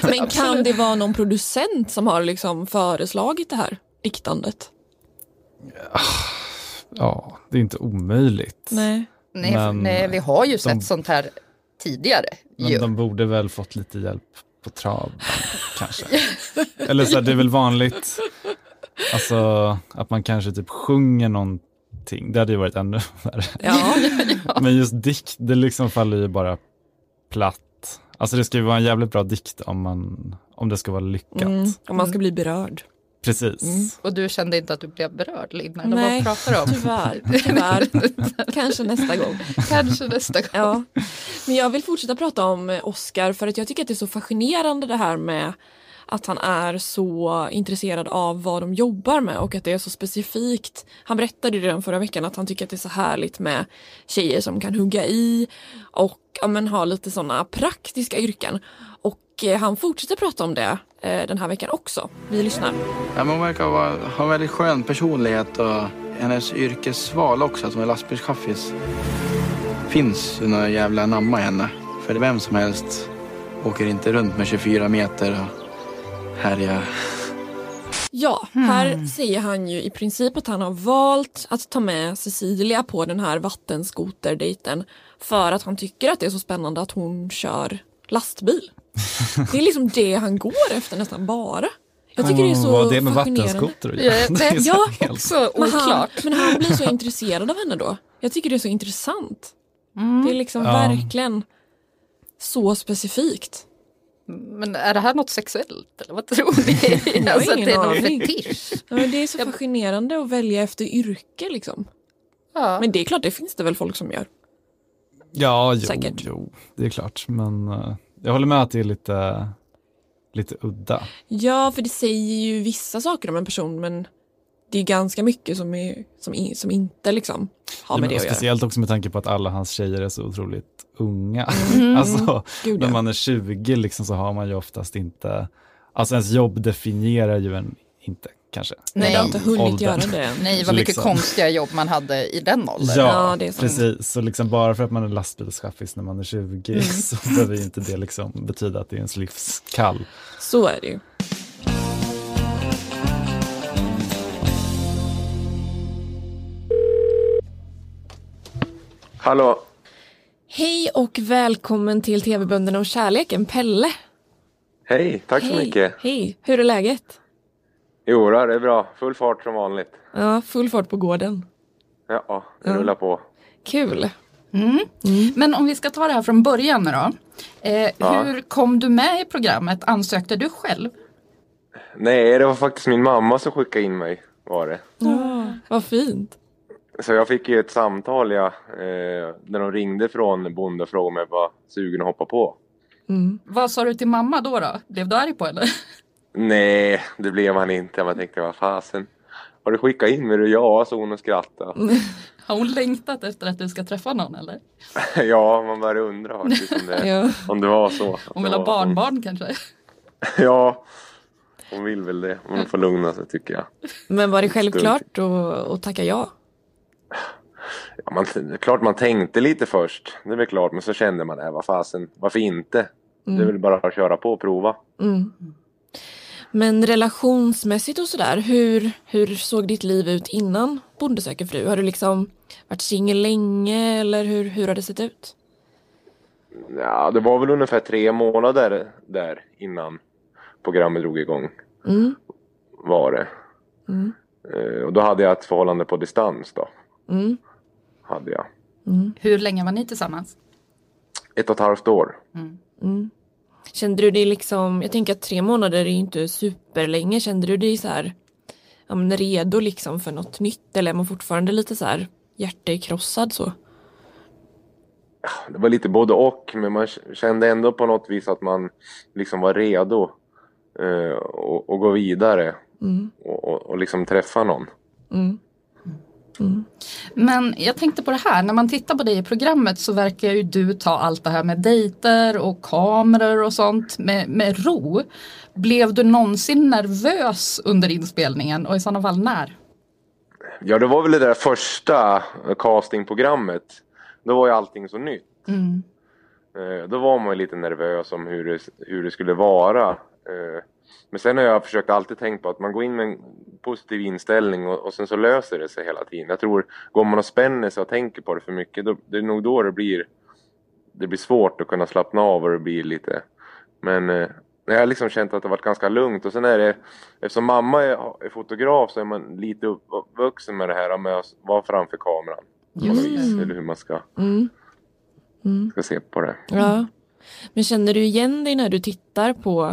Men 0.03 0.27
kan 0.29 0.63
det 0.63 0.73
vara 0.73 0.95
någon 0.95 1.15
producent 1.15 1.91
som 1.91 2.07
har 2.07 2.23
liksom 2.23 2.67
föreslagit 2.67 3.51
det 3.51 3.57
här 3.57 3.77
diktandet? 4.03 4.71
Ja, 6.97 7.39
det 7.51 7.57
är 7.59 7.61
inte 7.61 7.77
omöjligt. 7.77 8.69
Nej. 8.71 9.05
Nej, 9.35 9.53
Men 9.53 9.79
nej, 9.79 10.09
vi 10.09 10.19
har 10.19 10.45
ju 10.45 10.59
sett 10.59 10.73
de- 10.73 10.81
sånt 10.81 11.09
här 11.09 11.31
tidigare. 11.83 12.29
Men 12.59 12.69
ju. 12.69 12.79
de 12.79 12.97
borde 12.97 13.25
väl 13.27 13.49
fått 13.49 13.77
lite 13.77 13.99
hjälp 13.99 14.23
på 14.65 14.71
traven 14.71 15.13
kanske. 15.79 16.05
Eller 16.79 17.05
så 17.05 17.15
här, 17.15 17.23
det 17.23 17.33
är 17.33 17.37
väl 17.37 17.49
vanligt, 17.49 18.19
alltså 19.13 19.79
att 19.91 20.11
man 20.11 20.23
kanske 20.23 20.53
typ 20.53 20.69
sjunger 20.69 21.29
någonting. 21.29 22.33
Det 22.33 22.39
hade 22.39 22.53
ju 22.53 22.59
varit 22.59 22.77
ännu 22.77 22.99
värre. 23.23 23.43
Ja. 23.63 23.95
Men 24.61 24.77
just 24.77 25.03
dikt, 25.03 25.35
det 25.39 25.55
liksom 25.55 25.91
faller 25.91 26.17
ju 26.17 26.29
bara 26.29 26.59
platt. 27.33 27.61
Alltså 28.19 28.37
det 28.37 28.45
ska 28.45 28.59
ju 28.59 28.65
vara 28.65 28.77
en 28.77 28.85
jävligt 28.85 29.11
bra 29.11 29.23
dikt 29.23 29.61
om, 29.61 29.81
man, 29.81 30.37
om 30.55 30.69
det 30.69 30.77
ska 30.77 30.93
vara 30.93 31.01
lyckat. 31.01 31.43
Mm. 31.43 31.67
Om 31.89 31.97
man 31.97 32.07
ska 32.07 32.19
bli 32.19 32.33
berörd. 32.33 32.83
Precis. 33.25 33.99
Och 34.03 34.15
du 34.15 34.29
kände 34.29 34.57
inte 34.57 34.73
att 34.75 34.81
du 34.81 34.87
blev 34.87 35.13
berörd 35.13 35.53
Linn? 35.53 35.81
Eller 35.81 35.97
Nej, 35.97 36.23
vad 36.23 36.45
pratar 36.45 36.63
om? 36.63 36.69
tyvärr. 36.75 37.21
tyvärr. 37.45 38.53
Kanske 38.53 38.83
nästa 38.83 39.17
gång. 39.17 39.39
Kanske 39.69 40.09
nästa 40.09 40.41
gång. 40.41 40.51
Ja. 40.53 40.85
Men 41.47 41.57
jag 41.57 41.71
vill 41.71 41.83
fortsätta 41.83 42.17
prata 42.17 42.45
om 42.45 42.81
Oscar 42.83 43.33
för 43.33 43.47
att 43.47 43.59
jag 43.59 43.69
tycker 43.69 43.83
att 43.83 43.89
det 43.89 43.95
är 43.95 43.97
så 43.97 44.07
fascinerande 44.07 44.87
det 44.87 44.97
här 44.97 45.17
med 45.17 45.53
att 46.07 46.27
han 46.27 46.39
är 46.39 46.79
så 46.79 47.49
intresserad 47.51 48.09
av 48.09 48.43
vad 48.43 48.63
de 48.63 48.75
jobbar 48.75 49.21
med 49.21 49.39
och 49.39 49.55
att 49.55 49.65
det 49.65 49.73
är 49.73 49.79
så 49.79 49.91
specifikt. 49.91 50.87
Han 51.05 51.17
berättade 51.17 51.57
ju 51.57 51.63
redan 51.63 51.83
förra 51.83 51.99
veckan 51.99 52.25
att 52.25 52.37
han 52.37 52.47
tycker 52.47 52.65
att 52.65 52.71
det 52.71 52.77
är 52.77 52.79
så 52.79 52.89
härligt 52.89 53.39
med 53.39 53.65
tjejer 54.07 54.41
som 54.41 54.61
kan 54.61 54.75
hugga 54.75 55.07
i 55.07 55.49
och 55.93 56.19
ja, 56.41 56.49
men, 56.49 56.69
ha 56.69 56.85
lite 56.85 57.11
sådana 57.11 57.45
praktiska 57.45 58.19
yrken. 58.19 58.61
Och 59.03 59.45
eh, 59.45 59.59
han 59.59 59.77
fortsätter 59.77 60.17
prata 60.17 60.45
om 60.45 60.55
det 60.55 60.79
eh, 61.01 61.27
den 61.27 61.39
här 61.39 61.49
veckan 61.49 61.71
också. 61.73 62.09
Vi 62.29 62.43
lyssnar. 62.43 62.73
Ja, 63.17 63.25
men 63.25 63.29
hon 63.29 63.41
verkar 63.41 63.69
vara, 63.69 63.93
ha 64.17 64.25
en 64.25 64.31
väldigt 64.31 64.51
skön 64.51 64.83
personlighet 64.83 65.59
och 65.59 65.83
hennes 66.19 66.53
yrkesval 66.55 67.43
också, 67.43 67.67
att 67.67 67.75
hon 67.75 67.83
är 67.83 67.87
lastbilschaffis. 67.87 68.73
Finns 69.89 70.39
ju 70.43 70.49
några 70.49 70.69
jävla 70.69 71.07
namma 71.07 71.41
i 71.41 71.43
henne. 71.43 71.69
För 72.07 72.15
vem 72.15 72.41
som 72.41 72.57
helst 72.57 73.11
åker 73.65 73.87
inte 73.87 74.13
runt 74.13 74.39
med 74.39 74.47
24 74.47 74.89
meter 74.89 75.47
och 76.37 76.43
härjar. 76.43 76.85
Ja, 78.11 78.49
här 78.53 79.07
säger 79.07 79.41
han 79.41 79.69
ju 79.69 79.83
i 79.83 79.91
princip 79.91 80.37
att 80.37 80.47
han 80.47 80.61
har 80.61 80.71
valt 80.71 81.47
att 81.51 81.71
ta 81.71 81.81
med 81.81 82.19
Cecilia 82.19 82.83
på 82.83 83.05
den 83.05 83.21
här 83.21 83.39
vattenskoterdejten 83.39 84.85
för 85.21 85.53
att 85.53 85.63
han 85.63 85.77
tycker 85.77 86.11
att 86.11 86.21
det 86.21 86.27
är 86.27 86.31
så 86.31 86.39
spännande 86.39 86.81
att 86.81 86.91
hon 86.91 87.31
kör 87.31 87.79
lastbil. 88.09 88.71
Det 89.53 89.59
är 89.59 89.63
liksom 89.63 89.89
det 89.89 90.15
han 90.15 90.39
går 90.39 90.53
efter 90.73 90.97
nästan 90.99 91.27
bara. 91.27 91.67
Jag 92.15 92.29
tycker 92.29 92.43
det 92.43 92.51
är 92.51 92.55
så 92.55 92.71
Vad 92.73 92.85
har 92.85 92.93
det 92.93 93.01
med 93.01 93.15
fascinerande. 93.15 93.53
vattenskoter 93.61 93.89
att 93.93 93.97
Ja, 93.99 94.05
göra? 94.05 94.27
Det 94.39 94.45
är 94.45 94.55
det- 94.55 94.61
så 94.63 94.69
Ja, 94.69 94.87
helt- 95.01 95.13
också 95.13 95.51
Men 95.59 95.71
han, 95.71 95.83
oklart. 95.83 96.25
men 96.25 96.33
han 96.33 96.55
blir 96.59 96.73
så 96.73 96.85
intresserad 96.91 97.51
av 97.51 97.57
henne 97.59 97.77
då. 97.77 97.97
Jag 98.21 98.33
tycker 98.33 98.51
det 98.51 98.57
är 98.57 98.61
så 98.61 98.69
intressant. 98.69 99.51
Det 100.25 100.31
är 100.31 100.35
liksom 100.35 100.65
Ja. 100.65 100.73
verkligen 100.73 101.43
så 102.43 102.75
specifikt. 102.75 103.65
Men 104.29 104.77
är 104.77 104.95
det 104.95 105.01
här 105.01 105.15
något 105.15 105.31
sexuellt 105.31 106.01
eller 106.01 106.15
vad 106.15 106.27
tror 106.27 106.67
ni? 106.67 107.01
Jag 107.27 107.27
har 107.27 107.31
alltså 107.35 107.55
ingen 107.55 107.67
det 107.69 107.73
är 107.75 107.77
någon 107.79 107.95
fetisch? 107.95 108.73
Ja, 108.89 108.97
men 108.97 109.11
det 109.11 109.17
är 109.23 109.27
så 109.27 109.39
fascinerande 109.39 110.19
att 110.19 110.31
välja 110.31 110.63
efter 110.63 110.85
yrke 110.85 111.49
liksom. 111.51 111.85
Ja. 112.55 112.81
Men 112.81 112.93
det 112.93 113.01
är 113.01 113.05
klart, 113.05 113.23
det 113.23 113.31
finns 113.31 113.55
det 113.55 113.65
väl 113.65 113.75
folk 113.77 113.97
som 113.97 114.11
gör. 114.13 114.27
Ja, 115.33 115.75
jo, 115.75 115.81
Säkert. 115.81 116.23
jo, 116.25 116.53
det 116.77 116.87
är 116.87 116.91
klart. 116.91 117.25
Men 117.29 117.69
eh, 117.69 117.95
jag 118.23 118.33
håller 118.33 118.47
med 118.47 118.63
att 118.63 118.71
det 118.71 118.81
är 118.81 118.85
lite, 118.85 119.49
lite 120.35 120.57
udda. 120.61 121.03
Ja, 121.29 121.73
för 121.75 121.83
det 121.83 121.89
säger 121.89 122.37
ju 122.47 122.61
vissa 122.61 123.01
saker 123.01 123.29
om 123.31 123.37
en 123.37 123.45
person 123.45 123.81
men 123.81 124.07
det 124.73 124.79
är 124.79 124.83
ganska 124.83 125.23
mycket 125.23 125.57
som, 125.57 125.75
är, 125.75 126.05
som, 126.21 126.35
som 126.55 126.71
inte 126.71 127.13
liksom 127.13 127.49
har 127.83 127.97
Ja, 127.97 128.01
med 128.01 128.01
men 128.01 128.09
det 128.11 128.17
att 128.17 128.23
göra. 128.25 128.35
speciellt 128.35 128.63
också 128.63 128.81
med 128.81 128.89
tanke 128.89 129.11
på 129.11 129.19
att 129.19 129.27
alla 129.27 129.51
hans 129.51 129.71
tjejer 129.71 130.01
är 130.01 130.09
så 130.09 130.23
otroligt 130.25 130.65
unga. 130.97 131.45
Mm. 131.75 131.97
alltså, 131.99 132.43
Gud, 132.65 132.81
när 132.81 132.87
ja. 132.87 132.93
man 132.93 133.07
är 133.07 133.13
20 133.13 133.77
liksom, 133.77 134.07
så 134.07 134.15
har 134.15 134.33
man 134.33 134.49
ju 134.49 134.55
oftast 134.55 134.97
inte, 134.97 135.49
alltså 135.93 136.15
ens 136.15 136.31
jobb 136.31 136.61
definierar 136.63 137.39
ju 137.39 137.55
en 137.57 137.75
inte 138.01 138.29
kanske. 138.53 138.75
Nej, 138.95 139.11
det 139.13 139.19
har 139.19 139.25
inte 139.25 139.39
hunnit 139.39 139.61
åldern. 139.61 139.79
göra 139.85 139.97
det 140.13 140.25
än. 140.25 140.35
Nej, 140.43 140.65
vad 140.65 140.75
mycket 140.75 140.89
liksom- 140.89 141.03
konstiga 141.03 141.49
jobb 141.49 141.69
man 141.73 141.89
hade 141.89 142.27
i 142.37 142.41
den 142.41 142.69
åldern. 142.69 142.97
Ja, 142.99 143.31
Ja, 143.31 143.37
det 143.39 143.47
är 143.47 143.53
sant. 143.53 143.61
precis. 143.61 144.09
Så 144.09 144.21
liksom 144.21 144.49
bara 144.49 144.75
för 144.75 144.85
att 144.85 144.91
man 144.91 145.05
är 145.05 145.09
lastbilschaffis 145.09 145.97
när 145.97 146.03
man 146.03 146.19
är 146.19 146.23
20 146.25 146.73
Mm. 146.73 146.83
så 147.03 147.17
behöver 147.29 147.57
ju 147.57 147.63
inte 147.63 147.81
det 147.81 147.97
liksom 147.97 148.33
betyda 148.47 148.81
att 148.81 148.91
det 148.91 148.97
är 148.97 148.99
ens 148.99 149.17
livskall. 149.17 150.05
Så 150.41 150.67
är 150.67 150.79
det 150.83 150.87
ju. 150.89 150.99
Hallå? 159.19 159.59
Hej 160.57 160.91
och 160.95 161.19
välkommen 161.23 162.03
till 162.03 162.21
TV-bönderna 162.23 162.79
och 162.79 162.87
kärleken, 162.87 163.45
Pelle. 163.45 163.89
Hej, 164.85 165.23
tack 165.27 165.43
så 165.43 165.49
Hej. 165.55 165.65
mycket. 165.67 165.95
Hej, 166.01 166.37
hur 166.43 166.61
är 166.61 166.65
läget? 166.65 167.21
Jo, 168.07 168.31
det 168.31 168.55
är 168.55 168.59
bra. 168.61 168.87
Full 168.99 169.15
fart 169.15 169.43
som 169.43 169.55
vanligt. 169.55 169.93
Ja, 170.15 170.43
full 170.43 170.69
fart 170.71 170.89
på 170.89 170.97
gården. 170.97 171.47
Ja, 172.09 172.45
det 172.63 172.71
Ja. 172.71 172.77
rullar 172.77 172.95
på. 172.95 173.21
Kul. 173.65 174.09
Mm. 174.53 174.79
Men 175.37 175.55
om 175.55 175.67
vi 175.67 175.75
ska 175.75 175.91
ta 175.91 176.07
det 176.07 176.13
här 176.13 176.23
från 176.23 176.43
början 176.43 176.83
nu 176.83 176.91
då. 176.91 177.11
Eh, 177.69 177.91
Ja. 177.99 178.23
Hur 178.23 178.41
kom 178.41 178.79
du 178.79 178.89
med 178.89 179.21
i 179.21 179.25
programmet? 179.25 179.85
Ansökte 179.87 180.37
du 180.37 180.49
själv? 180.49 180.91
Nej, 181.97 182.39
det 182.39 182.47
var 182.47 182.55
faktiskt 182.55 182.87
min 182.87 183.03
mamma 183.03 183.39
som 183.39 183.53
skickade 183.53 183.85
in 183.85 183.99
mig, 183.99 184.23
var 184.45 184.67
det. 184.67 184.79
Ja, 184.99 185.53
vad 185.69 185.85
fint. 185.85 186.39
Så 186.99 187.13
jag 187.13 187.29
fick 187.29 187.49
ju 187.49 187.61
ett 187.61 187.71
samtal, 187.71 188.33
ja, 188.33 188.47
eh, 188.47 189.35
när 189.45 189.59
de 189.59 189.73
ringde 189.73 190.09
från 190.09 190.55
Bonde 190.55 190.83
och 190.83 190.89
frågade 190.89 191.09
om 191.09 191.17
jag 191.17 191.27
var 191.39 191.51
sugen 191.69 192.01
att 192.01 192.07
hoppa 192.07 192.25
på. 192.25 192.57
Mm. 193.09 193.39
Vad 193.45 193.71
sa 193.71 193.85
du 193.85 193.95
till 193.95 194.09
mamma 194.09 194.41
då? 194.41 194.61
då? 194.61 194.81
Blev 194.89 195.09
du 195.09 195.17
arg 195.17 195.35
på 195.35 195.47
eller? 195.47 195.65
Nej, 196.35 197.03
det 197.19 197.31
blev 197.31 197.55
man 197.55 197.71
inte. 197.71 198.05
Man 198.05 198.17
tänkte, 198.17 198.41
vad 198.41 198.57
fasen. 198.57 199.07
Har 199.65 199.73
du 199.73 199.79
skickat 199.79 200.11
in 200.11 200.29
mig? 200.29 200.51
Ja, 200.51 200.85
sa 200.89 200.97
hon 200.97 201.13
och 201.13 201.19
skrattade. 201.19 201.73
Har 202.47 202.57
hon 202.57 202.69
längtat 202.69 203.25
efter 203.25 203.47
att 203.47 203.59
du 203.59 203.69
ska 203.69 203.85
träffa 203.85 204.13
någon 204.13 204.35
eller? 204.35 204.61
ja, 205.25 205.63
man 205.63 205.81
började 205.81 206.01
undra 206.01 206.39
faktiskt 206.43 206.73
om 206.73 206.87
det, 206.87 207.07
Ja. 207.09 207.31
om 207.49 207.61
det 207.61 207.69
var 207.69 207.89
så. 207.89 208.19
Hon 208.29 208.43
vill 208.43 208.53
ha 208.53 208.65
barnbarn 208.65 209.23
kanske? 209.23 209.47
Ja, 210.39 210.85
hon 211.71 211.85
vill 211.85 212.03
väl 212.03 212.21
det. 212.21 212.39
Hon 212.49 212.67
får 212.67 212.79
lugna 212.79 213.13
sig 213.13 213.27
tycker 213.29 213.55
jag. 213.55 213.65
Men 214.09 214.31
var 214.31 214.43
det 214.43 214.49
självklart 214.49 215.19
att, 215.19 215.71
att 215.71 215.83
tacka 215.83 216.05
ja? 216.05 216.31
Ja, 218.05 218.13
man, 218.13 218.25
det 218.35 218.55
är 218.55 218.57
klart 218.57 218.83
man 218.83 218.95
tänkte 218.95 219.41
lite 219.41 219.67
först. 219.67 220.17
Det 220.25 220.31
är 220.33 220.37
väl 220.37 220.47
klart. 220.47 220.73
Men 220.73 220.83
så 220.83 220.93
kände 220.93 221.25
man, 221.25 221.39
äh, 221.41 221.51
vad 221.53 221.65
fasen, 221.65 222.11
varför 222.15 222.39
inte? 222.39 222.89
Det 223.25 223.31
är 223.31 223.35
Mm. 223.35 223.47
väl 223.47 223.59
bara 223.59 223.77
att 223.77 223.95
köra 223.95 224.17
på 224.17 224.33
och 224.33 224.41
prova. 224.41 224.77
Mm. 225.01 225.33
Men 226.51 226.87
relationsmässigt 226.87 227.99
och 227.99 228.07
sådär, 228.09 228.37
hur, 228.37 228.91
hur 229.07 229.27
såg 229.27 229.69
ditt 229.69 229.85
liv 229.85 230.09
ut 230.09 230.29
innan 230.29 230.81
Bonde 230.99 231.23
söker 231.23 231.47
fru? 231.47 231.67
Har 231.67 231.77
du 231.77 231.83
liksom 231.83 232.31
varit 232.69 232.81
singel 232.81 233.23
länge 233.23 234.01
eller 234.01 234.25
hur, 234.25 234.45
hur 234.45 234.69
har 234.69 234.75
det 234.75 234.83
sett 234.83 235.01
ut? 235.01 235.37
Ja, 236.77 237.11
det 237.11 237.21
var 237.21 237.39
väl 237.39 237.51
ungefär 237.51 237.81
tre 237.81 238.13
månader 238.13 238.91
där 239.07 239.45
innan 239.59 239.99
programmet 240.63 241.03
drog 241.03 241.19
igång. 241.19 241.49
Mm. 241.87 242.15
Var 242.71 243.13
det. 243.13 243.27
Mm. 243.89 244.13
Eh, 244.55 244.83
Och 244.83 244.93
då 244.93 245.01
hade 245.01 245.23
jag 245.23 245.33
ett 245.33 245.45
förhållande 245.45 245.85
på 245.85 245.97
distans 245.97 246.53
då. 246.53 246.69
Mm. 247.09 247.37
Hade 248.03 248.31
jag. 248.31 248.47
Hur 249.21 249.39
länge 249.39 249.65
var 249.65 249.73
ni 249.73 249.87
tillsammans? 249.87 250.37
Ett 251.35 251.51
och 251.51 251.57
ett 251.57 251.61
halvt 251.61 251.89
år. 251.89 252.17
Mm. 252.83 253.11
Kände 253.73 254.03
du 254.03 254.11
dig 254.11 254.25
liksom, 254.25 254.83
jag 254.83 254.93
tänker 254.93 255.13
att 255.13 255.23
tre 255.23 255.43
månader 255.43 255.79
är 255.79 255.85
ju 255.85 255.97
inte 255.97 256.29
superlänge, 256.29 257.21
kände 257.21 257.47
du 257.47 257.57
dig 257.57 257.77
så 257.77 257.89
här 257.89 258.15
ja, 258.87 258.95
men 258.95 259.17
redo 259.17 259.61
liksom 259.61 260.01
för 260.01 260.13
något 260.13 260.41
nytt 260.41 260.77
eller 260.77 260.91
är 260.91 260.95
man 260.95 261.07
fortfarande 261.07 261.53
lite 261.53 261.77
så 261.77 261.85
här 261.85 262.09
hjärtekrossad 262.37 263.33
så? 263.33 263.53
Det 265.49 265.59
var 265.59 265.69
lite 265.69 265.89
både 265.89 266.15
och. 266.15 266.53
Men 266.55 266.73
man 266.73 266.87
kände 267.13 267.49
ändå 267.49 267.73
på 267.73 267.87
något 267.87 268.11
vis 268.11 268.29
att 268.29 268.43
man 268.43 268.69
liksom 269.15 269.41
var 269.41 269.55
redo. 269.55 270.11
Eh, 270.79 271.17
och, 271.19 271.71
och 271.71 271.81
gå 271.81 271.91
vidare. 271.91 272.55
Mm. 272.81 273.11
Och, 273.25 273.45
och, 273.45 273.63
och 273.63 273.79
liksom 273.79 274.07
träffa 274.07 274.45
någon. 274.45 274.67
Mm. 275.11 275.39
Men 277.15 277.55
jag 277.59 277.77
tänkte 277.77 278.03
på 278.03 278.11
det 278.11 278.21
här, 278.25 278.43
när 278.43 278.55
man 278.55 278.69
tittar 278.69 278.95
på 278.95 279.03
dig 279.03 279.19
i 279.19 279.23
programmet 279.23 279.79
så 279.79 279.93
verkar 279.93 280.33
ju 280.33 280.43
du 280.43 280.75
ta 280.75 280.99
allt 280.99 281.25
det 281.25 281.31
här 281.31 281.45
med 281.45 281.59
dejter 281.63 282.39
och 282.39 282.63
kameror 282.63 283.43
och 283.43 283.53
sånt 283.53 283.99
med, 283.99 284.29
med 284.29 284.67
ro. 284.67 285.03
Blev 285.55 285.95
du 285.95 286.03
någonsin 286.03 286.71
nervös 286.71 287.61
under 287.65 287.89
inspelningen 287.91 288.67
och 288.67 288.77
i 288.77 288.81
sådana 288.81 289.03
fall 289.03 289.19
när? 289.19 289.57
Ja, 290.61 290.79
det 290.79 290.87
var 290.87 291.03
väl 291.03 291.13
det 291.13 291.19
där 291.19 291.35
första 291.35 292.23
castingprogrammet. 292.59 293.63
Då 294.25 294.37
var 294.37 294.47
ju 294.47 294.53
allting 294.53 294.89
så 294.89 294.99
nytt. 294.99 295.49
Mm. 295.49 295.83
Eh, 296.57 296.89
Då 296.89 296.99
var 296.99 297.19
man 297.19 297.29
ju 297.29 297.35
lite 297.35 297.57
nervös 297.57 298.13
om 298.13 298.27
hur 298.27 298.45
det, 298.45 298.59
hur 298.79 299.03
det 299.03 299.11
skulle 299.11 299.35
vara. 299.35 299.97
Men 301.11 301.19
sen 301.19 301.37
har 301.37 301.45
jag 301.45 301.65
försökt 301.65 301.91
alltid 301.91 302.19
tänkt 302.19 302.43
på 302.43 302.49
att 302.49 302.59
man 302.59 302.73
går 302.73 302.85
in 302.85 302.97
med 302.97 303.07
en 303.07 303.19
positiv 303.63 304.01
inställning 304.01 304.67
och, 304.67 304.79
och 304.87 304.95
sen 304.95 305.07
så 305.07 305.17
löser 305.17 305.59
det 305.59 305.69
sig 305.69 305.85
hela 305.85 306.05
tiden. 306.05 306.29
Jag 306.29 306.41
tror, 306.41 306.67
går 306.93 307.05
man 307.05 307.19
och 307.19 307.25
spänner 307.25 307.71
sig 307.71 307.81
och 307.81 307.89
tänker 307.89 308.23
på 308.23 308.35
det 308.35 308.41
för 308.41 308.53
mycket, 308.53 308.85
då, 308.85 308.97
det 309.07 309.19
är 309.19 309.23
nog 309.23 309.43
då 309.43 309.63
det 309.63 309.73
blir, 309.73 310.07
det 310.93 311.07
blir 311.07 311.19
svårt 311.19 311.61
att 311.61 311.69
kunna 311.69 311.87
slappna 311.87 312.21
av 312.21 312.45
och 312.45 312.51
det 312.51 312.59
blir 312.59 312.83
lite... 312.85 313.23
Men 313.81 314.11
eh, 314.11 314.29
jag 314.65 314.79
har 314.79 314.87
liksom 314.87 315.09
känt 315.09 315.35
att 315.35 315.43
det 315.43 315.49
varit 315.49 315.63
ganska 315.63 315.89
lugnt 315.89 316.25
och 316.25 316.33
sen 316.33 316.45
är 316.45 316.59
det, 316.59 316.77
eftersom 317.21 317.45
mamma 317.45 317.83
är, 317.83 318.25
är 318.25 318.29
fotograf 318.29 318.91
så 318.91 319.01
är 319.01 319.05
man 319.05 319.37
lite 319.37 319.67
uppvuxen 319.67 320.57
med 320.57 320.69
det 320.69 320.75
här 320.75 320.99
med 320.99 321.17
att 321.17 321.27
vara 321.43 321.63
framför 321.63 321.97
kameran. 321.97 322.45
Just 322.73 323.07
vis, 323.07 323.37
det. 323.37 323.43
eller 323.43 323.55
hur 323.55 323.63
man 323.63 323.77
ska, 323.77 324.01
Mm. 324.19 324.49
Mm. 325.45 325.71
ska 325.71 325.83
se 325.83 326.01
på 326.01 326.21
det. 326.21 326.37
Ja. 326.49 326.87
Men 327.55 327.65
känner 327.65 327.95
du 327.95 328.01
igen 328.01 328.45
dig 328.45 328.55
när 328.55 328.69
du 328.69 328.79
tittar 328.79 329.33
på 329.33 329.73